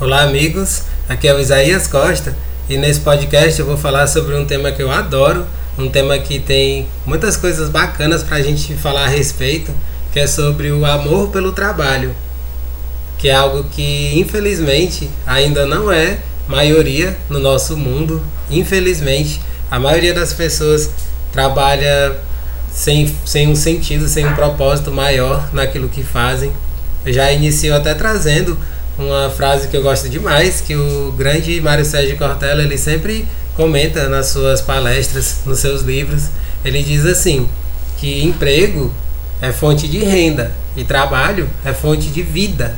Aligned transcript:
Olá, 0.00 0.22
amigos. 0.22 0.82
Aqui 1.08 1.26
é 1.26 1.34
o 1.34 1.40
Isaías 1.40 1.88
Costa 1.88 2.32
e 2.68 2.78
nesse 2.78 3.00
podcast 3.00 3.58
eu 3.58 3.66
vou 3.66 3.76
falar 3.76 4.06
sobre 4.06 4.36
um 4.36 4.44
tema 4.44 4.70
que 4.70 4.80
eu 4.80 4.92
adoro, 4.92 5.44
um 5.76 5.88
tema 5.88 6.16
que 6.20 6.38
tem 6.38 6.86
muitas 7.04 7.36
coisas 7.36 7.68
bacanas 7.68 8.22
para 8.22 8.36
a 8.36 8.40
gente 8.40 8.76
falar 8.76 9.06
a 9.06 9.08
respeito, 9.08 9.72
que 10.12 10.20
é 10.20 10.26
sobre 10.28 10.70
o 10.70 10.86
amor 10.86 11.30
pelo 11.30 11.50
trabalho, 11.50 12.14
que 13.18 13.28
é 13.28 13.34
algo 13.34 13.64
que 13.72 14.16
infelizmente 14.16 15.10
ainda 15.26 15.66
não 15.66 15.90
é 15.90 16.18
maioria 16.46 17.18
no 17.28 17.40
nosso 17.40 17.76
mundo. 17.76 18.22
Infelizmente, 18.48 19.40
a 19.68 19.80
maioria 19.80 20.14
das 20.14 20.32
pessoas 20.32 20.90
trabalha 21.32 22.16
sem, 22.70 23.12
sem 23.24 23.48
um 23.48 23.56
sentido, 23.56 24.06
sem 24.06 24.24
um 24.24 24.34
propósito 24.36 24.92
maior 24.92 25.52
naquilo 25.52 25.88
que 25.88 26.04
fazem. 26.04 26.52
Eu 27.04 27.12
já 27.12 27.32
inicio 27.32 27.74
até 27.74 27.94
trazendo 27.94 28.56
uma 28.98 29.30
frase 29.30 29.68
que 29.68 29.76
eu 29.76 29.82
gosto 29.82 30.08
demais, 30.08 30.60
que 30.60 30.74
o 30.74 31.12
grande 31.12 31.60
Mário 31.60 31.84
Sérgio 31.84 32.18
Cortella, 32.18 32.62
ele 32.62 32.76
sempre 32.76 33.26
comenta 33.54 34.08
nas 34.08 34.26
suas 34.26 34.60
palestras, 34.60 35.42
nos 35.46 35.60
seus 35.60 35.82
livros, 35.82 36.24
ele 36.64 36.82
diz 36.82 37.06
assim, 37.06 37.48
que 37.96 38.24
emprego 38.24 38.92
é 39.40 39.52
fonte 39.52 39.86
de 39.86 39.98
renda 39.98 40.52
e 40.76 40.82
trabalho 40.82 41.48
é 41.64 41.72
fonte 41.72 42.08
de 42.08 42.22
vida. 42.22 42.76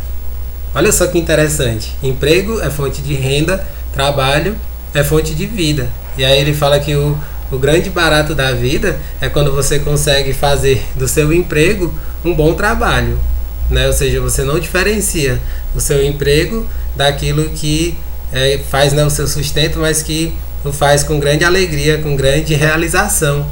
Olha 0.75 0.93
só 0.93 1.07
que 1.07 1.19
interessante. 1.19 1.97
Emprego 2.03 2.61
é 2.61 2.71
fonte 2.71 3.02
de 3.02 3.15
renda, 3.15 3.65
trabalho 3.93 4.57
é 4.95 5.02
fonte 5.02 5.35
de 5.35 5.47
vida. 5.47 5.89
E 6.16 6.25
aí 6.25 6.39
ele 6.39 6.55
fala 6.55 6.79
que 6.79 6.95
o, 6.95 7.19
o 7.51 7.59
grande 7.59 7.91
barato 7.91 8.35
da 8.35 8.52
vida 8.52 8.99
é 9.21 9.29
quando 9.29 9.52
você 9.52 9.79
consegue 9.79 10.33
fazer 10.33 10.85
do 10.95 11.09
seu 11.09 11.33
emprego 11.33 11.93
um 12.25 12.35
bom 12.35 12.55
trabalho 12.55 13.19
né? 13.70 13.87
Ou 13.87 13.92
seja, 13.92 14.20
você 14.20 14.42
não 14.42 14.59
diferencia 14.59 15.41
o 15.74 15.80
seu 15.80 16.05
emprego 16.05 16.66
daquilo 16.97 17.48
que 17.51 17.96
é, 18.33 18.60
faz 18.70 18.93
né, 18.93 19.05
o 19.05 19.10
seu 19.10 19.27
sustento, 19.27 19.79
mas 19.79 20.02
que 20.02 20.33
o 20.65 20.73
faz 20.73 21.02
com 21.02 21.18
grande 21.18 21.45
alegria, 21.45 21.99
com 21.99 22.15
grande 22.15 22.54
realização. 22.54 23.49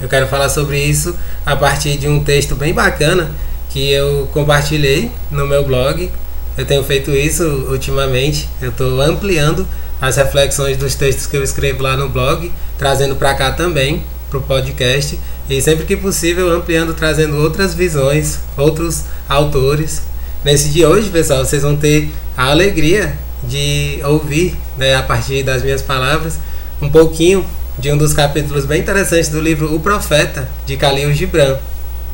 Eu 0.00 0.08
quero 0.08 0.26
falar 0.26 0.48
sobre 0.48 0.78
isso 0.78 1.16
a 1.44 1.56
partir 1.56 1.96
de 1.96 2.08
um 2.08 2.22
texto 2.22 2.54
bem 2.54 2.72
bacana 2.72 3.30
que 3.70 3.90
eu 3.90 4.28
compartilhei 4.32 5.10
no 5.30 5.46
meu 5.46 5.64
blog. 5.64 6.10
Eu 6.56 6.64
tenho 6.64 6.84
feito 6.84 7.10
isso 7.10 7.44
ultimamente. 7.70 8.48
Eu 8.60 8.70
estou 8.70 9.00
ampliando 9.00 9.66
as 10.00 10.16
reflexões 10.16 10.76
dos 10.76 10.94
textos 10.94 11.26
que 11.26 11.36
eu 11.36 11.42
escrevo 11.42 11.82
lá 11.82 11.96
no 11.96 12.08
blog, 12.08 12.52
trazendo 12.78 13.16
para 13.16 13.34
cá 13.34 13.52
também, 13.52 14.04
para 14.34 14.38
o 14.38 14.42
podcast. 14.42 15.18
E 15.48 15.60
sempre 15.60 15.84
que 15.84 15.96
possível, 15.96 16.50
ampliando, 16.50 16.94
trazendo 16.94 17.36
outras 17.36 17.74
visões, 17.74 18.38
outros 18.56 19.04
autores. 19.28 20.02
Nesse 20.44 20.70
dia 20.70 20.88
hoje, 20.88 21.10
pessoal, 21.10 21.44
vocês 21.44 21.62
vão 21.62 21.76
ter 21.76 22.10
a 22.36 22.50
alegria 22.50 23.16
de 23.44 24.00
ouvir, 24.04 24.56
né, 24.76 24.94
a 24.94 25.02
partir 25.02 25.42
das 25.42 25.62
minhas 25.62 25.82
palavras, 25.82 26.38
um 26.80 26.88
pouquinho 26.88 27.44
de 27.78 27.92
um 27.92 27.98
dos 27.98 28.12
capítulos 28.12 28.64
bem 28.64 28.80
interessantes 28.80 29.28
do 29.28 29.40
livro 29.40 29.74
O 29.74 29.80
Profeta, 29.80 30.48
de 30.66 30.76
Khalil 30.76 31.12
Gibran. 31.12 31.56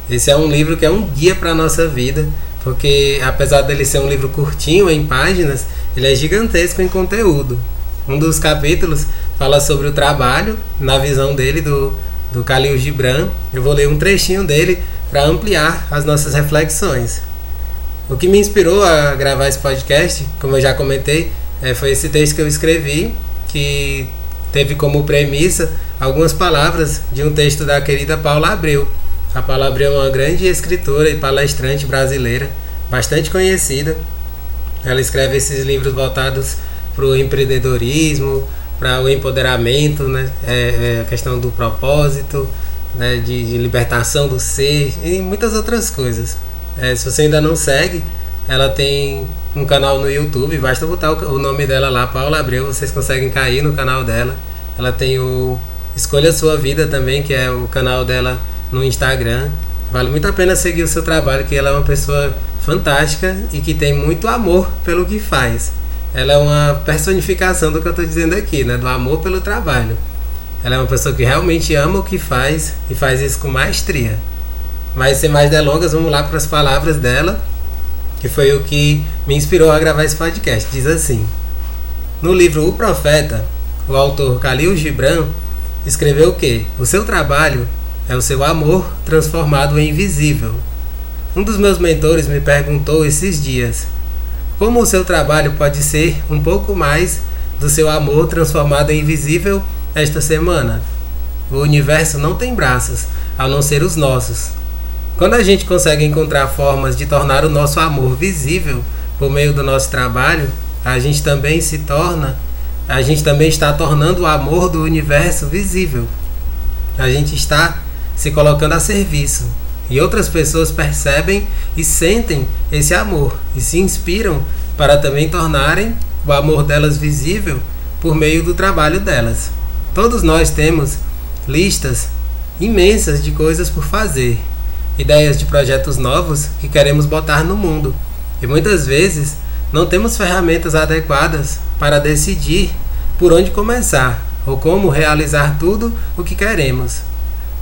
Esse 0.09 0.31
é 0.31 0.37
um 0.37 0.49
livro 0.49 0.77
que 0.77 0.85
é 0.85 0.91
um 0.91 1.07
guia 1.07 1.35
para 1.35 1.53
a 1.53 1.55
nossa 1.55 1.87
vida, 1.87 2.29
porque 2.65 3.21
apesar 3.23 3.63
dele 3.63 3.85
ser 3.85 4.01
um 4.01 4.09
livro 4.09 4.29
curtinho 4.29 4.91
em 4.91 5.07
páginas, 5.07 5.67
ele 5.97 6.11
é 6.11 6.15
gigantesco 6.15 6.83
em 6.83 6.89
conteúdo. 6.89 7.59
Um 8.09 8.19
dos 8.19 8.39
capítulos 8.39 9.07
fala 9.39 9.61
sobre 9.61 9.87
o 9.87 9.93
trabalho, 9.93 10.59
na 10.81 10.99
visão 10.99 11.35
dele, 11.35 11.61
do 11.61 11.95
do 12.33 12.43
Khalil 12.43 12.79
Gibran. 12.79 13.29
Eu 13.53 13.63
vou 13.63 13.73
ler 13.73 13.89
um 13.89 13.99
trechinho 13.99 14.45
dele 14.45 14.83
para 15.11 15.25
ampliar 15.25 15.87
as 15.91 16.05
nossas 16.05 16.35
reflexões. 16.35 17.23
O 18.09 18.17
que 18.17 18.27
me 18.27 18.39
inspirou 18.39 18.83
a 18.83 19.15
gravar 19.15 19.49
esse 19.49 19.59
podcast, 19.59 20.27
como 20.41 20.57
eu 20.57 20.61
já 20.61 20.75
comentei, 20.75 21.31
é, 21.63 21.75
foi 21.75 21.91
esse 21.91 22.09
texto 22.09 22.35
que 22.35 22.41
eu 22.41 22.49
escrevi, 22.49 23.15
que 23.49 24.09
teve 24.53 24.75
como 24.75 25.05
premissa 25.05 25.71
algumas 26.01 26.33
palavras 26.33 27.03
de 27.13 27.23
um 27.23 27.33
texto 27.33 27.65
da 27.65 27.81
querida 27.81 28.17
Paula 28.17 28.49
Abreu. 28.49 28.89
A 29.35 29.43
Paula 29.43 29.69
Abreu 29.69 29.93
é 29.93 29.99
uma 29.99 30.11
grande 30.11 30.47
escritora 30.47 31.09
e 31.09 31.17
palestrante 31.17 31.87
brasileira, 31.87 32.51
bastante 32.91 33.31
conhecida. 33.31 33.97
Ela 34.85 35.01
escreve 35.01 35.37
esses 35.37 35.65
livros 35.65 35.93
voltados 35.93 36.57
para 36.97 37.05
o 37.05 37.17
empreendedorismo, 37.17 38.49
para 38.81 38.99
o 39.03 39.09
empoderamento, 39.11 40.09
né? 40.09 40.33
É, 40.43 40.97
é, 40.97 41.01
a 41.03 41.05
questão 41.05 41.39
do 41.39 41.53
propósito, 41.53 42.49
né? 42.95 43.17
de, 43.17 43.45
de, 43.45 43.59
libertação 43.59 44.27
do 44.27 44.41
ser 44.41 44.95
e 45.05 45.21
muitas 45.21 45.53
outras 45.53 45.91
coisas. 45.91 46.39
É, 46.79 46.97
se 46.97 47.05
você 47.05 47.23
ainda 47.23 47.43
não 47.43 47.55
segue, 47.55 48.03
ela 48.49 48.71
tem 48.71 49.27
um 49.55 49.67
canal 49.67 50.01
no 50.01 50.11
YouTube, 50.11 50.57
basta 50.57 50.87
botar 50.87 51.13
o, 51.13 51.35
o 51.35 51.39
nome 51.39 51.67
dela 51.67 51.91
lá, 51.91 52.07
Paula 52.07 52.41
Abreu, 52.41 52.67
vocês 52.67 52.91
conseguem 52.91 53.29
cair 53.29 53.63
no 53.63 53.75
canal 53.75 54.03
dela. 54.03 54.35
Ela 54.79 54.91
tem 54.91 55.19
o 55.19 55.61
Escolha 55.95 56.33
Sua 56.33 56.57
Vida 56.57 56.87
também, 56.87 57.23
que 57.23 57.35
é 57.35 57.51
o 57.51 57.69
canal 57.69 58.03
dela 58.03 58.41
no 58.73 58.83
Instagram. 58.83 59.51
Vale 59.93 60.09
muito 60.09 60.27
a 60.27 60.33
pena 60.33 60.57
seguir 60.57 60.85
o 60.85 60.89
seu 60.89 61.03
trabalho, 61.03 61.45
que 61.45 61.55
ela 61.55 61.69
é 61.69 61.73
uma 61.73 61.83
pessoa 61.83 62.35
fantástica 62.63 63.37
e 63.53 63.61
que 63.61 63.75
tem 63.75 63.93
muito 63.93 64.27
amor 64.27 64.71
pelo 64.85 65.05
que 65.05 65.19
faz 65.19 65.80
ela 66.13 66.33
é 66.33 66.37
uma 66.37 66.83
personificação 66.85 67.71
do 67.71 67.81
que 67.81 67.87
eu 67.87 67.93
estou 67.93 68.05
dizendo 68.05 68.35
aqui, 68.35 68.65
né? 68.65 68.77
Do 68.77 68.89
amor 68.89 69.21
pelo 69.21 69.41
trabalho. 69.41 69.97
Ela 70.63 70.75
é 70.75 70.79
uma 70.79 70.87
pessoa 70.87 71.15
que 71.15 71.25
realmente 71.25 71.75
ama 71.75 72.01
o 72.01 72.03
que 72.03 72.19
faz 72.19 72.75
e 72.91 72.95
faz 72.95 73.21
isso 73.21 73.39
com 73.39 73.49
maestria. 73.49 74.19
Mas 74.95 75.19
sem 75.19 75.31
mais 75.31 75.51
delongas, 75.51 75.93
vamos 75.93 76.11
lá 76.11 76.25
para 76.25 76.37
as 76.37 76.47
palavras 76.47 76.97
dela, 76.97 77.41
que 78.21 78.29
foi 78.29 78.53
o 78.53 78.65
que 78.65 79.05
me 79.27 79.37
inspirou 79.37 79.71
a 79.71 79.79
gravar 79.79 80.05
esse 80.05 80.17
podcast. 80.17 80.69
Diz 80.73 80.87
assim: 80.87 81.25
No 82.21 82.35
livro 82.35 82.69
O 82.69 82.73
Profeta, 82.73 83.47
o 83.89 83.95
autor 83.95 84.41
Khalil 84.41 84.77
Gibran 84.77 85.27
escreveu 85.87 86.35
que 86.35 86.67
o 86.79 86.85
seu 86.85 87.05
trabalho 87.05 87.67
é 88.09 88.17
o 88.17 88.21
seu 88.21 88.43
amor 88.43 88.91
transformado 89.05 89.79
em 89.79 89.91
invisível. 89.91 90.55
Um 91.37 91.45
dos 91.45 91.57
meus 91.57 91.79
mentores 91.79 92.27
me 92.27 92.41
perguntou 92.41 93.07
esses 93.07 93.43
dias 93.43 93.87
como 94.61 94.79
o 94.79 94.85
seu 94.85 95.07
trabalho 95.07 95.53
pode 95.53 95.83
ser 95.83 96.23
um 96.29 96.39
pouco 96.39 96.77
mais 96.77 97.21
do 97.59 97.71
seu 97.71 97.89
amor 97.89 98.29
transformado 98.29 98.91
em 98.91 99.01
invisível 99.01 99.63
esta 99.95 100.21
semana? 100.21 100.83
O 101.51 101.57
universo 101.57 102.19
não 102.19 102.35
tem 102.35 102.55
braços, 102.55 103.07
a 103.39 103.49
não 103.49 103.63
ser 103.63 103.83
os 103.83 103.97
nossos. 103.97 104.51
Quando 105.17 105.33
a 105.33 105.43
gente 105.43 105.65
consegue 105.65 106.05
encontrar 106.05 106.47
formas 106.47 106.95
de 106.95 107.07
tornar 107.07 107.43
o 107.43 107.49
nosso 107.49 107.81
amor 107.81 108.15
visível 108.17 108.85
por 109.19 109.31
meio 109.31 109.55
do 109.55 109.63
nosso 109.63 109.91
trabalho, 109.91 110.51
a 110.85 110.99
gente 110.99 111.23
também 111.23 111.63
se 111.63 111.79
torna, 111.79 112.37
a 112.87 113.01
gente 113.01 113.25
também 113.25 113.49
está 113.49 113.73
tornando 113.73 114.25
o 114.25 114.27
amor 114.27 114.69
do 114.69 114.83
universo 114.83 115.47
visível. 115.47 116.07
A 116.99 117.09
gente 117.09 117.35
está 117.35 117.79
se 118.15 118.31
colocando 118.31 118.75
a 118.75 118.81
serviço 118.81 119.49
e 119.91 120.01
outras 120.01 120.29
pessoas 120.29 120.71
percebem 120.71 121.47
e 121.77 121.85
sentem 121.85 122.47
esse 122.71 122.95
amor 122.95 123.37
e 123.57 123.61
se 123.61 123.79
inspiram 123.79 124.43
para 124.77 124.97
também 124.97 125.29
tornarem 125.29 125.95
o 126.25 126.33
amor 126.33 126.63
delas 126.63 126.97
visível 126.97 127.59
por 128.01 128.15
meio 128.15 128.43
do 128.43 128.55
trabalho 128.55 129.01
delas. 129.01 129.51
Todos 129.93 130.23
nós 130.23 130.51
temos 130.51 130.99
listas 131.47 132.09
imensas 132.61 133.23
de 133.23 133.33
coisas 133.33 133.69
por 133.69 133.85
fazer, 133.85 134.39
ideias 134.99 135.37
de 135.39 135.47
projetos 135.47 135.97
novos 135.97 136.49
que 136.61 136.69
queremos 136.69 137.07
botar 137.07 137.43
no 137.43 137.57
mundo. 137.57 137.95
E 138.41 138.47
muitas 138.47 138.87
vezes 138.87 139.37
não 139.73 139.87
temos 139.87 140.17
ferramentas 140.17 140.75
adequadas 140.75 141.59
para 141.79 141.99
decidir 141.99 142.71
por 143.19 143.33
onde 143.33 143.51
começar 143.51 144.25
ou 144.47 144.57
como 144.57 144.89
realizar 144.89 145.59
tudo 145.59 145.93
o 146.17 146.25
que 146.25 146.35
queremos. 146.35 147.01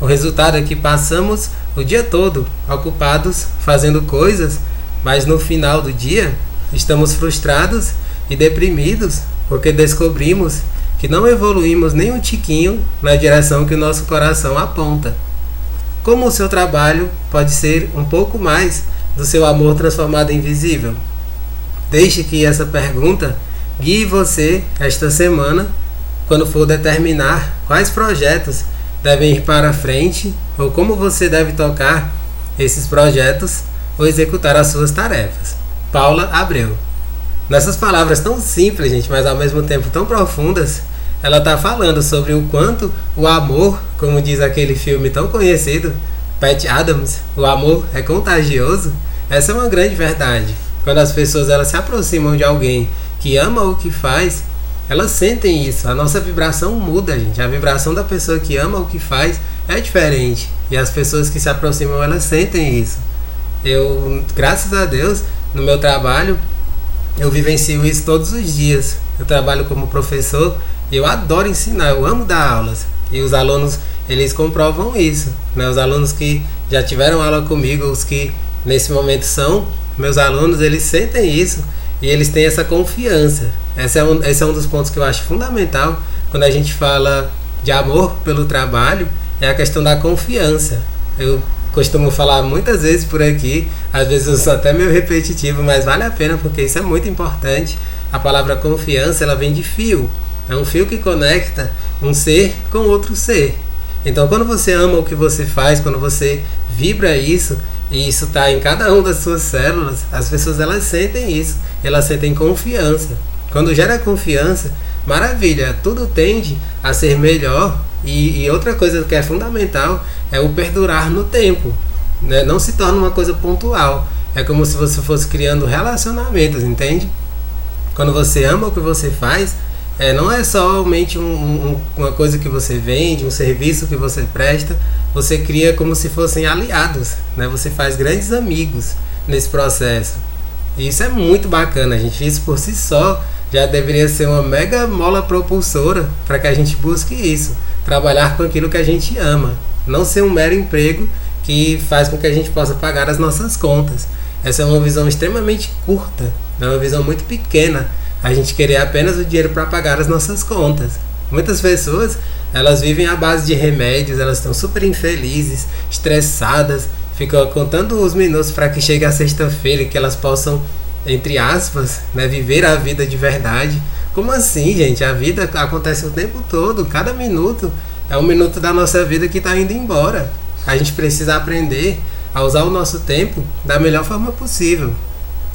O 0.00 0.06
resultado 0.06 0.56
é 0.56 0.62
que 0.62 0.76
passamos 0.76 1.50
o 1.78 1.84
dia 1.84 2.02
todo 2.02 2.44
ocupados 2.68 3.46
fazendo 3.60 4.02
coisas, 4.02 4.58
mas 5.04 5.24
no 5.24 5.38
final 5.38 5.80
do 5.80 5.92
dia 5.92 6.34
estamos 6.72 7.14
frustrados 7.14 7.90
e 8.28 8.34
deprimidos 8.34 9.20
porque 9.48 9.72
descobrimos 9.72 10.62
que 10.98 11.06
não 11.06 11.26
evoluímos 11.26 11.94
nem 11.94 12.10
um 12.10 12.18
tiquinho 12.18 12.84
na 13.00 13.14
direção 13.14 13.64
que 13.64 13.74
o 13.74 13.78
nosso 13.78 14.04
coração 14.04 14.58
aponta. 14.58 15.16
Como 16.02 16.26
o 16.26 16.30
seu 16.32 16.48
trabalho 16.48 17.08
pode 17.30 17.52
ser 17.52 17.90
um 17.94 18.04
pouco 18.04 18.38
mais 18.38 18.82
do 19.16 19.24
seu 19.24 19.46
amor 19.46 19.76
transformado 19.76 20.30
em 20.30 20.40
visível? 20.40 20.94
Deixe 21.92 22.24
que 22.24 22.44
essa 22.44 22.66
pergunta 22.66 23.36
guie 23.80 24.04
você 24.04 24.64
esta 24.80 25.10
semana 25.10 25.70
quando 26.26 26.44
for 26.44 26.66
determinar 26.66 27.54
quais 27.68 27.88
projetos 27.88 28.64
devem 29.02 29.36
ir 29.36 29.42
para 29.42 29.72
frente 29.72 30.34
ou 30.58 30.70
como 30.70 30.96
você 30.96 31.28
deve 31.28 31.52
tocar 31.52 32.12
esses 32.58 32.86
projetos 32.86 33.60
ou 33.96 34.06
executar 34.06 34.56
as 34.56 34.66
suas 34.68 34.90
tarefas. 34.90 35.56
Paula 35.92 36.28
Abreu. 36.32 36.76
Nessas 37.48 37.76
palavras 37.76 38.20
tão 38.20 38.40
simples, 38.40 38.90
gente, 38.90 39.08
mas 39.08 39.24
ao 39.24 39.36
mesmo 39.36 39.62
tempo 39.62 39.88
tão 39.90 40.04
profundas, 40.04 40.82
ela 41.22 41.38
está 41.38 41.56
falando 41.56 42.02
sobre 42.02 42.34
o 42.34 42.42
quanto 42.50 42.92
o 43.16 43.26
amor, 43.26 43.80
como 43.96 44.20
diz 44.20 44.40
aquele 44.40 44.74
filme 44.74 45.08
tão 45.08 45.28
conhecido, 45.28 45.94
Pat 46.38 46.64
Adams, 46.66 47.20
o 47.36 47.44
amor 47.44 47.84
é 47.92 48.02
contagioso. 48.02 48.92
Essa 49.28 49.52
é 49.52 49.54
uma 49.54 49.68
grande 49.68 49.94
verdade. 49.94 50.54
Quando 50.84 50.98
as 50.98 51.10
pessoas 51.10 51.48
elas 51.48 51.68
se 51.68 51.76
aproximam 51.76 52.36
de 52.36 52.44
alguém 52.44 52.88
que 53.18 53.36
ama 53.36 53.62
o 53.62 53.74
que 53.74 53.90
faz, 53.90 54.44
elas 54.88 55.10
sentem 55.10 55.66
isso. 55.66 55.88
A 55.88 55.94
nossa 55.94 56.20
vibração 56.20 56.72
muda, 56.72 57.18
gente. 57.18 57.42
A 57.42 57.48
vibração 57.48 57.92
da 57.92 58.04
pessoa 58.04 58.38
que 58.38 58.56
ama 58.56 58.78
o 58.78 58.86
que 58.86 58.98
faz 58.98 59.40
é 59.68 59.80
diferente. 59.80 60.50
E 60.70 60.76
as 60.76 60.90
pessoas 60.90 61.28
que 61.30 61.38
se 61.38 61.48
aproximam, 61.48 62.02
elas 62.02 62.24
sentem 62.24 62.80
isso. 62.80 62.98
Eu, 63.64 64.24
graças 64.34 64.72
a 64.72 64.86
Deus, 64.86 65.22
no 65.54 65.62
meu 65.62 65.78
trabalho, 65.78 66.38
eu 67.18 67.30
vivencio 67.30 67.84
isso 67.84 68.04
todos 68.04 68.32
os 68.32 68.56
dias. 68.56 68.96
Eu 69.18 69.26
trabalho 69.26 69.66
como 69.66 69.86
professor 69.88 70.56
e 70.90 70.96
eu 70.96 71.04
adoro 71.04 71.48
ensinar, 71.48 71.90
eu 71.90 72.06
amo 72.06 72.24
dar 72.24 72.50
aulas. 72.50 72.86
E 73.12 73.20
os 73.20 73.34
alunos, 73.34 73.78
eles 74.08 74.32
comprovam 74.32 74.96
isso. 74.96 75.32
Né? 75.54 75.68
Os 75.68 75.76
alunos 75.76 76.12
que 76.12 76.42
já 76.70 76.82
tiveram 76.82 77.22
aula 77.22 77.42
comigo, 77.42 77.86
os 77.86 78.04
que 78.04 78.32
nesse 78.64 78.92
momento 78.92 79.24
são 79.24 79.66
meus 79.96 80.16
alunos, 80.16 80.60
eles 80.60 80.82
sentem 80.82 81.28
isso 81.32 81.64
e 82.00 82.06
eles 82.06 82.28
têm 82.28 82.46
essa 82.46 82.64
confiança. 82.64 83.50
Esse 83.76 83.98
é 83.98 84.04
um, 84.04 84.22
esse 84.22 84.42
é 84.42 84.46
um 84.46 84.52
dos 84.52 84.66
pontos 84.66 84.90
que 84.90 84.98
eu 84.98 85.04
acho 85.04 85.24
fundamental 85.24 86.00
quando 86.30 86.42
a 86.44 86.50
gente 86.50 86.72
fala 86.72 87.30
de 87.62 87.72
amor 87.72 88.14
pelo 88.24 88.44
trabalho, 88.44 89.08
é 89.40 89.48
a 89.48 89.54
questão 89.54 89.82
da 89.82 89.96
confiança. 89.96 90.80
Eu 91.18 91.42
costumo 91.72 92.10
falar 92.10 92.42
muitas 92.42 92.82
vezes 92.82 93.04
por 93.04 93.22
aqui, 93.22 93.68
às 93.92 94.08
vezes 94.08 94.26
eu 94.26 94.36
sou 94.36 94.52
até 94.52 94.72
meio 94.72 94.90
repetitivo, 94.90 95.62
mas 95.62 95.84
vale 95.84 96.02
a 96.02 96.10
pena 96.10 96.38
porque 96.38 96.62
isso 96.62 96.78
é 96.78 96.82
muito 96.82 97.08
importante. 97.08 97.78
A 98.12 98.18
palavra 98.18 98.56
confiança, 98.56 99.24
ela 99.24 99.36
vem 99.36 99.52
de 99.52 99.62
fio. 99.62 100.08
É 100.48 100.56
um 100.56 100.64
fio 100.64 100.86
que 100.86 100.98
conecta 100.98 101.70
um 102.00 102.14
ser 102.14 102.54
com 102.70 102.78
outro 102.78 103.14
ser. 103.14 103.58
Então, 104.04 104.28
quando 104.28 104.44
você 104.44 104.72
ama 104.72 104.98
o 104.98 105.04
que 105.04 105.14
você 105.14 105.44
faz, 105.44 105.80
quando 105.80 105.98
você 105.98 106.42
vibra 106.70 107.16
isso, 107.16 107.58
e 107.90 108.08
isso 108.08 108.26
está 108.26 108.50
em 108.50 108.60
cada 108.60 108.92
uma 108.92 109.02
das 109.02 109.18
suas 109.18 109.42
células, 109.42 110.04
as 110.12 110.28
pessoas 110.28 110.60
elas 110.60 110.84
sentem 110.84 111.36
isso, 111.36 111.56
elas 111.82 112.04
sentem 112.04 112.34
confiança. 112.34 113.16
Quando 113.50 113.74
gera 113.74 113.98
confiança, 113.98 114.70
maravilha, 115.06 115.76
tudo 115.82 116.06
tende 116.06 116.58
a 116.82 116.92
ser 116.92 117.18
melhor. 117.18 117.78
E, 118.04 118.44
e 118.44 118.50
outra 118.50 118.74
coisa 118.74 119.02
que 119.04 119.14
é 119.14 119.22
fundamental 119.22 120.04
é 120.30 120.40
o 120.40 120.50
perdurar 120.50 121.10
no 121.10 121.24
tempo. 121.24 121.72
Né? 122.22 122.42
Não 122.44 122.58
se 122.58 122.72
torna 122.72 122.98
uma 122.98 123.10
coisa 123.10 123.34
pontual. 123.34 124.06
É 124.34 124.42
como 124.42 124.64
se 124.64 124.76
você 124.76 125.00
fosse 125.00 125.26
criando 125.26 125.66
relacionamentos, 125.66 126.62
entende? 126.62 127.08
Quando 127.94 128.12
você 128.12 128.44
ama 128.44 128.68
o 128.68 128.70
que 128.70 128.80
você 128.80 129.10
faz, 129.10 129.56
é, 129.98 130.12
não 130.12 130.30
é 130.30 130.44
somente 130.44 131.18
um, 131.18 131.22
um, 131.22 131.80
uma 131.96 132.12
coisa 132.12 132.38
que 132.38 132.48
você 132.48 132.78
vende, 132.78 133.24
um 133.24 133.30
serviço 133.30 133.88
que 133.88 133.96
você 133.96 134.22
presta, 134.32 134.78
você 135.12 135.38
cria 135.38 135.72
como 135.72 135.94
se 135.96 136.08
fossem 136.08 136.46
aliados, 136.46 137.14
né? 137.36 137.48
Você 137.48 137.70
faz 137.70 137.96
grandes 137.96 138.32
amigos 138.32 138.92
nesse 139.26 139.48
processo. 139.48 140.14
E 140.76 140.86
isso 140.86 141.02
é 141.02 141.08
muito 141.08 141.48
bacana, 141.48 141.98
gente. 141.98 142.24
Isso 142.24 142.42
por 142.42 142.58
si 142.58 142.74
só 142.76 143.20
já 143.52 143.66
deveria 143.66 144.08
ser 144.08 144.28
uma 144.28 144.42
mega 144.42 144.86
mola 144.86 145.22
propulsora 145.22 146.08
para 146.26 146.38
que 146.38 146.46
a 146.46 146.54
gente 146.54 146.76
busque 146.76 147.14
isso, 147.14 147.56
trabalhar 147.88 148.36
com 148.36 148.42
aquilo 148.42 148.68
que 148.68 148.76
a 148.76 148.82
gente 148.82 149.16
ama, 149.16 149.54
não 149.86 150.04
ser 150.04 150.22
um 150.22 150.28
mero 150.28 150.54
emprego 150.54 151.08
que 151.42 151.80
faz 151.88 152.08
com 152.08 152.18
que 152.18 152.26
a 152.26 152.32
gente 152.32 152.50
possa 152.50 152.74
pagar 152.74 153.08
as 153.08 153.18
nossas 153.18 153.56
contas. 153.56 154.06
Essa 154.44 154.62
é 154.62 154.64
uma 154.66 154.78
visão 154.78 155.08
extremamente 155.08 155.72
curta, 155.86 156.30
é 156.60 156.66
uma 156.66 156.78
visão 156.78 157.02
muito 157.02 157.24
pequena. 157.24 157.88
A 158.22 158.34
gente 158.34 158.54
querer 158.54 158.76
apenas 158.76 159.16
o 159.16 159.24
dinheiro 159.24 159.48
para 159.48 159.64
pagar 159.64 159.98
as 159.98 160.06
nossas 160.06 160.42
contas. 160.42 160.92
Muitas 161.30 161.62
pessoas 161.62 162.18
elas 162.52 162.82
vivem 162.82 163.06
à 163.06 163.16
base 163.16 163.46
de 163.46 163.54
remédios, 163.54 164.18
elas 164.18 164.38
estão 164.38 164.52
super 164.52 164.82
infelizes, 164.82 165.66
estressadas, 165.90 166.88
ficam 167.16 167.46
contando 167.46 167.98
os 168.00 168.12
minutos 168.12 168.50
para 168.50 168.68
que 168.68 168.80
chegue 168.80 169.04
a 169.04 169.12
sexta-feira 169.12 169.82
e 169.82 169.86
que 169.86 169.96
elas 169.96 170.14
possam 170.14 170.60
entre 171.06 171.38
aspas, 171.38 172.00
né, 172.14 172.28
viver 172.28 172.64
a 172.64 172.74
vida 172.74 173.06
de 173.06 173.16
verdade. 173.16 173.80
Como 174.14 174.32
assim, 174.32 174.74
gente? 174.74 175.04
A 175.04 175.12
vida 175.12 175.48
acontece 175.54 176.06
o 176.06 176.10
tempo 176.10 176.42
todo, 176.50 176.84
cada 176.86 177.12
minuto 177.12 177.70
é 178.10 178.16
um 178.16 178.22
minuto 178.22 178.58
da 178.58 178.72
nossa 178.72 179.04
vida 179.04 179.28
que 179.28 179.38
está 179.38 179.56
indo 179.56 179.72
embora. 179.72 180.30
A 180.66 180.76
gente 180.76 180.92
precisa 180.92 181.36
aprender 181.36 182.00
a 182.34 182.42
usar 182.42 182.64
o 182.64 182.70
nosso 182.70 183.00
tempo 183.00 183.42
da 183.64 183.78
melhor 183.78 184.04
forma 184.04 184.32
possível. 184.32 184.92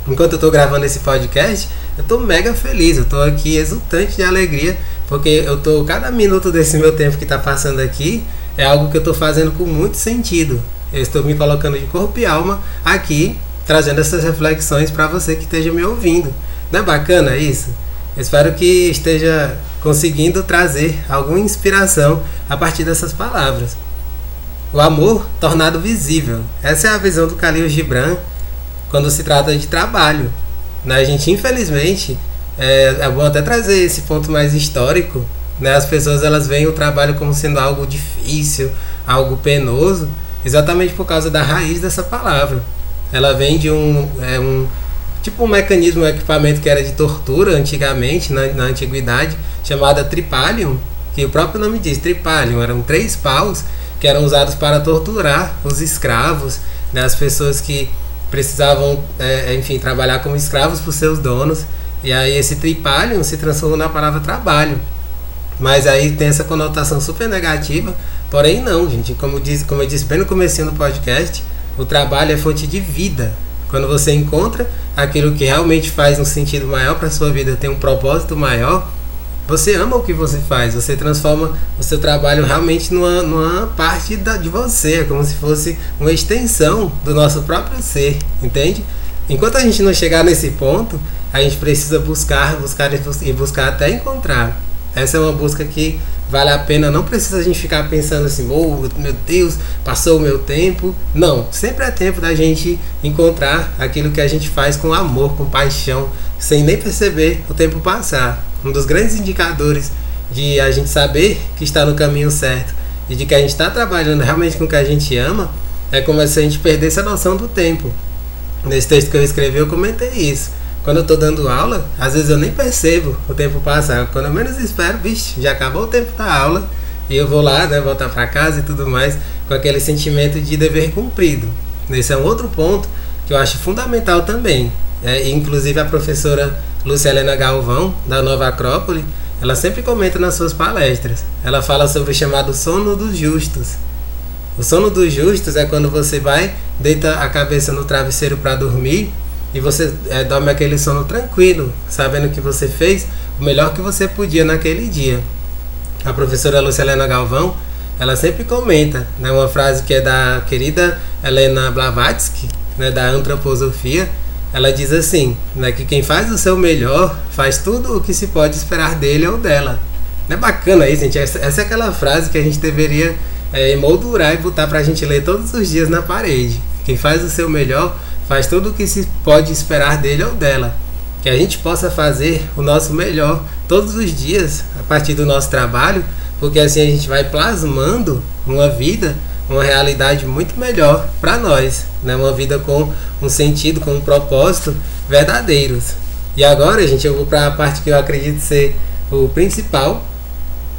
Enquanto 0.07 0.33
eu 0.33 0.37
estou 0.37 0.51
gravando 0.51 0.85
esse 0.85 0.99
podcast, 0.99 1.69
eu 1.97 2.01
estou 2.01 2.19
mega 2.19 2.53
feliz, 2.53 2.97
eu 2.97 3.03
estou 3.03 3.23
aqui 3.23 3.55
exultante 3.55 4.17
de 4.17 4.23
alegria, 4.23 4.77
porque 5.07 5.43
eu 5.45 5.59
tô 5.61 5.83
cada 5.85 6.11
minuto 6.11 6.51
desse 6.51 6.77
meu 6.77 6.95
tempo 6.95 7.17
que 7.17 7.23
está 7.23 7.37
passando 7.37 7.79
aqui 7.79 8.23
é 8.57 8.65
algo 8.65 8.91
que 8.91 8.97
eu 8.97 9.01
estou 9.01 9.13
fazendo 9.13 9.51
com 9.51 9.65
muito 9.65 9.97
sentido. 9.97 10.61
Eu 10.91 11.01
estou 11.01 11.23
me 11.23 11.33
colocando 11.35 11.79
de 11.79 11.85
corpo 11.87 12.19
e 12.19 12.25
alma 12.25 12.59
aqui 12.83 13.37
trazendo 13.65 14.01
essas 14.01 14.23
reflexões 14.23 14.91
para 14.91 15.07
você 15.07 15.35
que 15.35 15.43
esteja 15.43 15.71
me 15.71 15.83
ouvindo. 15.83 16.33
Não 16.71 16.81
é 16.81 16.83
bacana 16.83 17.37
isso? 17.37 17.69
Espero 18.17 18.53
que 18.53 18.89
esteja 18.89 19.57
conseguindo 19.81 20.43
trazer 20.43 21.03
alguma 21.09 21.39
inspiração 21.39 22.21
a 22.49 22.55
partir 22.55 22.83
dessas 22.83 23.11
palavras. 23.11 23.75
O 24.71 24.79
amor 24.79 25.27
tornado 25.39 25.79
visível. 25.79 26.41
Essa 26.61 26.87
é 26.87 26.91
a 26.91 26.97
visão 26.97 27.27
do 27.27 27.35
Khalil 27.35 27.67
Gibran 27.67 28.15
quando 28.89 29.09
se 29.09 29.23
trata 29.23 29.55
de 29.55 29.67
trabalho. 29.67 30.31
Né? 30.85 30.95
A 30.95 31.03
gente, 31.03 31.31
infelizmente, 31.31 32.17
é, 32.57 32.97
é 32.99 33.09
bom 33.09 33.25
até 33.25 33.41
trazer 33.41 33.83
esse 33.83 34.01
ponto 34.01 34.31
mais 34.31 34.53
histórico. 34.53 35.25
Né? 35.59 35.75
As 35.75 35.85
pessoas 35.85 36.23
elas 36.23 36.47
veem 36.47 36.67
o 36.67 36.73
trabalho 36.73 37.15
como 37.15 37.33
sendo 37.33 37.59
algo 37.59 37.87
difícil, 37.87 38.71
algo 39.07 39.37
penoso, 39.37 40.07
exatamente 40.45 40.93
por 40.93 41.05
causa 41.05 41.29
da 41.31 41.41
raiz 41.41 41.79
dessa 41.79 42.03
palavra. 42.03 42.61
Ela 43.11 43.33
vem 43.33 43.57
de 43.57 43.69
um, 43.69 44.09
é, 44.21 44.39
um 44.39 44.67
tipo 45.23 45.43
um 45.43 45.47
mecanismo, 45.47 46.03
um 46.03 46.07
equipamento 46.07 46.61
que 46.61 46.69
era 46.69 46.83
de 46.83 46.91
tortura 46.91 47.55
antigamente, 47.55 48.31
na, 48.31 48.47
na 48.47 48.63
antiguidade, 48.65 49.35
chamada 49.63 50.03
tripalium, 50.03 50.77
que 51.15 51.25
o 51.25 51.29
próprio 51.29 51.59
nome 51.59 51.79
diz, 51.79 51.97
tripalium, 51.97 52.61
eram 52.61 52.81
três 52.81 53.15
paus 53.15 53.63
que 53.99 54.07
eram 54.07 54.23
usados 54.25 54.53
para 54.53 54.81
torturar 54.81 55.55
os 55.63 55.81
escravos, 55.81 56.59
né, 56.91 57.03
as 57.03 57.15
pessoas 57.15 57.61
que 57.61 57.89
precisavam, 58.29 59.01
é, 59.17 59.55
enfim, 59.55 59.79
trabalhar 59.79 60.19
como 60.19 60.35
escravos 60.35 60.79
para 60.79 60.89
os 60.89 60.95
seus 60.95 61.19
donos. 61.19 61.65
E 62.03 62.11
aí 62.11 62.35
esse 62.35 62.57
tripalium 62.57 63.23
se 63.23 63.37
transformou 63.37 63.77
na 63.77 63.87
palavra 63.87 64.19
trabalho. 64.19 64.77
Mas 65.59 65.87
aí 65.87 66.11
tem 66.13 66.27
essa 66.27 66.43
conotação 66.43 66.99
super 66.99 67.29
negativa. 67.29 67.95
Porém 68.29 68.59
não, 68.59 68.89
gente. 68.89 69.13
Como, 69.13 69.39
diz, 69.39 69.63
como 69.63 69.83
eu 69.83 69.87
disse 69.87 70.05
bem 70.05 70.17
no 70.17 70.25
começo 70.25 70.65
do 70.65 70.73
podcast, 70.73 71.43
o 71.77 71.85
trabalho 71.85 72.33
é 72.33 72.37
fonte 72.37 72.65
de 72.65 72.79
vida. 72.79 73.31
Quando 73.73 73.87
você 73.87 74.13
encontra 74.13 74.69
aquilo 74.95 75.33
que 75.33 75.45
realmente 75.45 75.89
faz 75.89 76.19
um 76.19 76.23
sentido 76.23 76.67
maior 76.67 76.93
para 76.99 77.09
sua 77.09 77.31
vida, 77.31 77.55
tem 77.55 77.71
um 77.71 77.75
propósito 77.75 78.37
maior, 78.37 78.87
você 79.47 79.73
ama 79.73 79.95
o 79.95 80.03
que 80.03 80.13
você 80.13 80.37
faz, 80.37 80.75
você 80.75 80.95
transforma 80.95 81.57
o 81.79 81.81
seu 81.81 81.97
trabalho 81.97 82.45
realmente 82.45 82.93
numa, 82.93 83.23
numa 83.23 83.65
parte 83.75 84.15
da, 84.15 84.37
de 84.37 84.47
você, 84.47 84.99
é 84.99 85.03
como 85.05 85.23
se 85.25 85.33
fosse 85.33 85.75
uma 85.99 86.11
extensão 86.11 86.91
do 87.03 87.15
nosso 87.15 87.41
próprio 87.41 87.81
ser, 87.81 88.19
entende? 88.43 88.85
Enquanto 89.27 89.55
a 89.55 89.61
gente 89.61 89.81
não 89.81 89.91
chegar 89.91 90.23
nesse 90.23 90.51
ponto, 90.51 90.99
a 91.33 91.41
gente 91.41 91.57
precisa 91.57 91.97
buscar, 91.97 92.57
buscar 92.57 92.91
e 92.93 93.33
buscar 93.33 93.69
até 93.69 93.89
encontrar. 93.89 94.61
Essa 94.95 95.17
é 95.17 95.19
uma 95.19 95.31
busca 95.31 95.65
que 95.65 95.99
vale 96.29 96.49
a 96.49 96.59
pena, 96.59 96.89
não 96.89 97.03
precisa 97.03 97.37
a 97.37 97.43
gente 97.43 97.59
ficar 97.59 97.89
pensando 97.89 98.25
assim, 98.25 98.49
oh, 98.49 98.87
meu 98.99 99.13
Deus, 99.25 99.55
passou 99.83 100.17
o 100.17 100.19
meu 100.19 100.39
tempo. 100.39 100.95
Não, 101.13 101.47
sempre 101.51 101.85
é 101.85 101.91
tempo 101.91 102.21
da 102.21 102.33
gente 102.33 102.79
encontrar 103.03 103.73
aquilo 103.79 104.11
que 104.11 104.21
a 104.21 104.27
gente 104.27 104.49
faz 104.49 104.75
com 104.75 104.93
amor, 104.93 105.35
com 105.35 105.45
paixão, 105.45 106.09
sem 106.39 106.63
nem 106.63 106.77
perceber 106.77 107.43
o 107.49 107.53
tempo 107.53 107.79
passar. 107.79 108.45
Um 108.63 108.71
dos 108.71 108.85
grandes 108.85 109.15
indicadores 109.15 109.91
de 110.31 110.59
a 110.59 110.71
gente 110.71 110.89
saber 110.89 111.39
que 111.57 111.63
está 111.63 111.85
no 111.85 111.95
caminho 111.95 112.31
certo 112.31 112.73
e 113.09 113.15
de 113.15 113.25
que 113.25 113.35
a 113.35 113.39
gente 113.39 113.49
está 113.49 113.69
trabalhando 113.69 114.21
realmente 114.21 114.57
com 114.57 114.63
o 114.63 114.67
que 114.67 114.75
a 114.75 114.83
gente 114.83 115.15
ama 115.17 115.51
é 115.91 116.01
como 116.01 116.25
se 116.25 116.39
a 116.39 116.41
gente 116.41 116.59
perdesse 116.59 116.99
a 116.99 117.03
noção 117.03 117.35
do 117.35 117.47
tempo. 117.47 117.91
Nesse 118.65 118.87
texto 118.87 119.11
que 119.11 119.17
eu 119.17 119.23
escrevi, 119.23 119.57
eu 119.57 119.67
comentei 119.67 120.09
isso 120.09 120.62
quando 120.83 120.97
eu 120.97 121.03
tô 121.05 121.15
dando 121.15 121.47
aula, 121.47 121.85
às 121.97 122.13
vezes 122.13 122.29
eu 122.29 122.37
nem 122.37 122.51
percebo 122.51 123.15
o 123.29 123.33
tempo 123.33 123.61
passar. 123.61 124.07
Quando 124.07 124.25
eu 124.25 124.33
menos 124.33 124.57
espero, 124.59 124.97
vixe, 124.97 125.41
já 125.41 125.51
acabou 125.51 125.83
o 125.83 125.87
tempo 125.87 126.11
da 126.17 126.31
aula. 126.31 126.69
E 127.09 127.15
eu 127.15 127.27
vou 127.27 127.41
lá, 127.41 127.65
né, 127.67 127.79
voltar 127.79 128.09
para 128.09 128.27
casa 128.27 128.59
e 128.59 128.63
tudo 128.63 128.85
mais, 128.85 129.17
com 129.47 129.53
aquele 129.53 129.79
sentimento 129.79 130.39
de 130.41 130.57
dever 130.57 130.91
cumprido. 130.91 131.47
Esse 131.89 132.11
é 132.11 132.17
um 132.17 132.23
outro 132.23 132.49
ponto 132.49 132.87
que 133.25 133.33
eu 133.33 133.37
acho 133.37 133.57
fundamental 133.59 134.23
também. 134.23 134.71
É, 135.03 135.29
inclusive 135.29 135.79
a 135.79 135.85
professora 135.85 136.57
Lúcia 136.85 137.09
Helena 137.09 137.35
Galvão, 137.35 137.93
da 138.05 138.21
Nova 138.21 138.47
Acrópole, 138.47 139.03
ela 139.41 139.55
sempre 139.55 139.83
comenta 139.83 140.19
nas 140.19 140.35
suas 140.35 140.53
palestras. 140.53 141.23
Ela 141.43 141.61
fala 141.61 141.87
sobre 141.87 142.11
o 142.11 142.15
chamado 142.15 142.53
sono 142.53 142.95
dos 142.95 143.17
justos. 143.17 143.75
O 144.57 144.63
sono 144.63 144.89
dos 144.89 145.11
justos 145.11 145.55
é 145.55 145.65
quando 145.65 145.89
você 145.89 146.19
vai, 146.19 146.53
deita 146.79 147.15
a 147.15 147.29
cabeça 147.29 147.71
no 147.71 147.85
travesseiro 147.85 148.37
para 148.37 148.55
dormir 148.55 149.11
e 149.53 149.59
você 149.59 149.93
é, 150.09 150.23
dorme 150.23 150.49
aquele 150.49 150.77
sono 150.77 151.03
tranquilo, 151.05 151.71
sabendo 151.87 152.29
que 152.29 152.41
você 152.41 152.67
fez 152.67 153.05
o 153.39 153.43
melhor 153.43 153.73
que 153.73 153.81
você 153.81 154.07
podia 154.07 154.43
naquele 154.43 154.87
dia. 154.87 155.21
A 156.03 156.11
professora 156.11 156.59
Lucilena 156.59 157.05
Galvão, 157.07 157.55
ela 157.99 158.15
sempre 158.15 158.43
comenta 158.43 159.07
né, 159.19 159.31
uma 159.31 159.47
frase 159.47 159.83
que 159.83 159.93
é 159.93 160.01
da 160.01 160.41
querida 160.47 160.99
Helena 161.23 161.69
Blavatsky, 161.71 162.49
né, 162.77 162.89
da 162.91 163.07
antroposofia. 163.09 164.09
ela 164.51 164.71
diz 164.71 164.91
assim, 164.91 165.37
né, 165.55 165.71
que 165.71 165.85
quem 165.85 166.01
faz 166.01 166.31
o 166.31 166.37
seu 166.37 166.57
melhor 166.57 167.15
faz 167.31 167.59
tudo 167.59 167.97
o 167.97 168.01
que 168.01 168.13
se 168.13 168.27
pode 168.27 168.55
esperar 168.55 168.95
dele 168.95 169.27
ou 169.27 169.37
dela. 169.37 169.79
Não 170.27 170.35
é 170.35 170.39
bacana 170.39 170.89
isso, 170.89 171.03
gente? 171.03 171.19
Essa, 171.19 171.39
essa 171.39 171.61
é 171.61 171.65
aquela 171.65 171.91
frase 171.91 172.29
que 172.29 172.37
a 172.37 172.41
gente 172.41 172.57
deveria 172.57 173.15
é, 173.51 173.71
emoldurar 173.71 174.33
e 174.33 174.37
botar 174.37 174.67
pra 174.67 174.81
gente 174.81 175.05
ler 175.05 175.23
todos 175.23 175.53
os 175.53 175.69
dias 175.69 175.89
na 175.89 176.01
parede. 176.01 176.61
Quem 176.85 176.97
faz 176.97 177.23
o 177.23 177.29
seu 177.29 177.49
melhor 177.49 177.95
faz 178.27 178.47
tudo 178.47 178.69
o 178.69 178.73
que 178.73 178.87
se 178.87 179.07
pode 179.23 179.51
esperar 179.51 179.97
dele 179.97 180.23
ou 180.23 180.33
dela. 180.33 180.75
Que 181.21 181.29
a 181.29 181.37
gente 181.37 181.57
possa 181.59 181.89
fazer 181.89 182.49
o 182.57 182.61
nosso 182.61 182.93
melhor 182.93 183.43
todos 183.67 183.95
os 183.95 184.13
dias 184.13 184.63
a 184.79 184.83
partir 184.83 185.13
do 185.13 185.25
nosso 185.25 185.49
trabalho, 185.49 186.03
porque 186.39 186.59
assim 186.59 186.81
a 186.81 186.85
gente 186.85 187.07
vai 187.07 187.23
plasmando 187.23 188.21
uma 188.45 188.69
vida, 188.69 189.15
uma 189.49 189.63
realidade 189.63 190.25
muito 190.25 190.59
melhor 190.59 191.07
para 191.21 191.37
nós, 191.37 191.85
né? 192.03 192.15
Uma 192.15 192.33
vida 192.33 192.59
com 192.59 192.91
um 193.21 193.29
sentido, 193.29 193.79
com 193.79 193.95
um 193.95 194.01
propósito 194.01 194.75
verdadeiros. 195.07 195.93
E 196.35 196.43
agora, 196.43 196.85
gente, 196.87 197.05
eu 197.05 197.15
vou 197.15 197.25
para 197.25 197.47
a 197.47 197.51
parte 197.51 197.81
que 197.81 197.89
eu 197.89 197.97
acredito 197.97 198.39
ser 198.39 198.75
o 199.11 199.29
principal, 199.29 200.03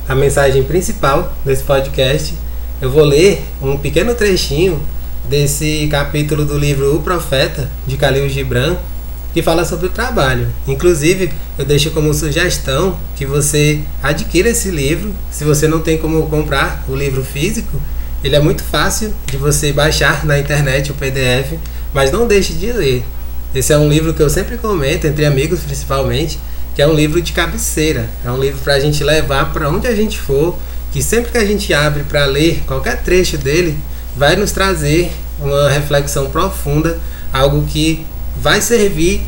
a 0.08 0.14
mensagem 0.14 0.62
principal 0.64 1.32
desse 1.44 1.62
podcast. 1.62 2.34
Eu 2.82 2.90
vou 2.90 3.04
ler 3.04 3.44
um 3.62 3.78
pequeno 3.78 4.14
trechinho 4.14 4.80
desse 5.28 5.88
capítulo 5.90 6.44
do 6.44 6.58
livro 6.58 6.96
O 6.96 7.02
Profeta, 7.02 7.70
de 7.86 7.96
Khalil 7.96 8.28
Gibran, 8.28 8.76
que 9.32 9.42
fala 9.42 9.64
sobre 9.64 9.86
o 9.86 9.90
trabalho. 9.90 10.46
Inclusive, 10.66 11.32
eu 11.58 11.64
deixo 11.64 11.90
como 11.90 12.14
sugestão 12.14 12.96
que 13.16 13.26
você 13.26 13.80
adquira 14.02 14.50
esse 14.50 14.70
livro. 14.70 15.12
Se 15.30 15.44
você 15.44 15.66
não 15.66 15.80
tem 15.80 15.98
como 15.98 16.26
comprar 16.28 16.84
o 16.88 16.94
livro 16.94 17.24
físico, 17.24 17.80
ele 18.22 18.36
é 18.36 18.40
muito 18.40 18.62
fácil 18.62 19.12
de 19.26 19.36
você 19.36 19.72
baixar 19.72 20.24
na 20.24 20.38
internet 20.38 20.90
o 20.90 20.94
PDF, 20.94 21.58
mas 21.92 22.12
não 22.12 22.26
deixe 22.26 22.52
de 22.52 22.72
ler. 22.72 23.04
Esse 23.54 23.72
é 23.72 23.78
um 23.78 23.88
livro 23.88 24.14
que 24.14 24.22
eu 24.22 24.30
sempre 24.30 24.56
comento, 24.56 25.06
entre 25.06 25.26
amigos 25.26 25.60
principalmente, 25.60 26.38
que 26.74 26.82
é 26.82 26.86
um 26.86 26.94
livro 26.94 27.20
de 27.20 27.32
cabeceira. 27.32 28.08
É 28.24 28.30
um 28.30 28.38
livro 28.38 28.60
para 28.62 28.74
a 28.74 28.80
gente 28.80 29.02
levar 29.02 29.52
para 29.52 29.68
onde 29.68 29.86
a 29.86 29.94
gente 29.94 30.18
for, 30.18 30.56
que 30.92 31.02
sempre 31.02 31.32
que 31.32 31.38
a 31.38 31.44
gente 31.44 31.74
abre 31.74 32.04
para 32.04 32.24
ler 32.24 32.62
qualquer 32.66 33.02
trecho 33.02 33.36
dele, 33.36 33.76
vai 34.16 34.36
nos 34.36 34.52
trazer 34.52 35.12
uma 35.40 35.68
reflexão 35.68 36.30
profunda, 36.30 36.98
algo 37.32 37.64
que 37.66 38.06
vai 38.40 38.60
servir 38.60 39.22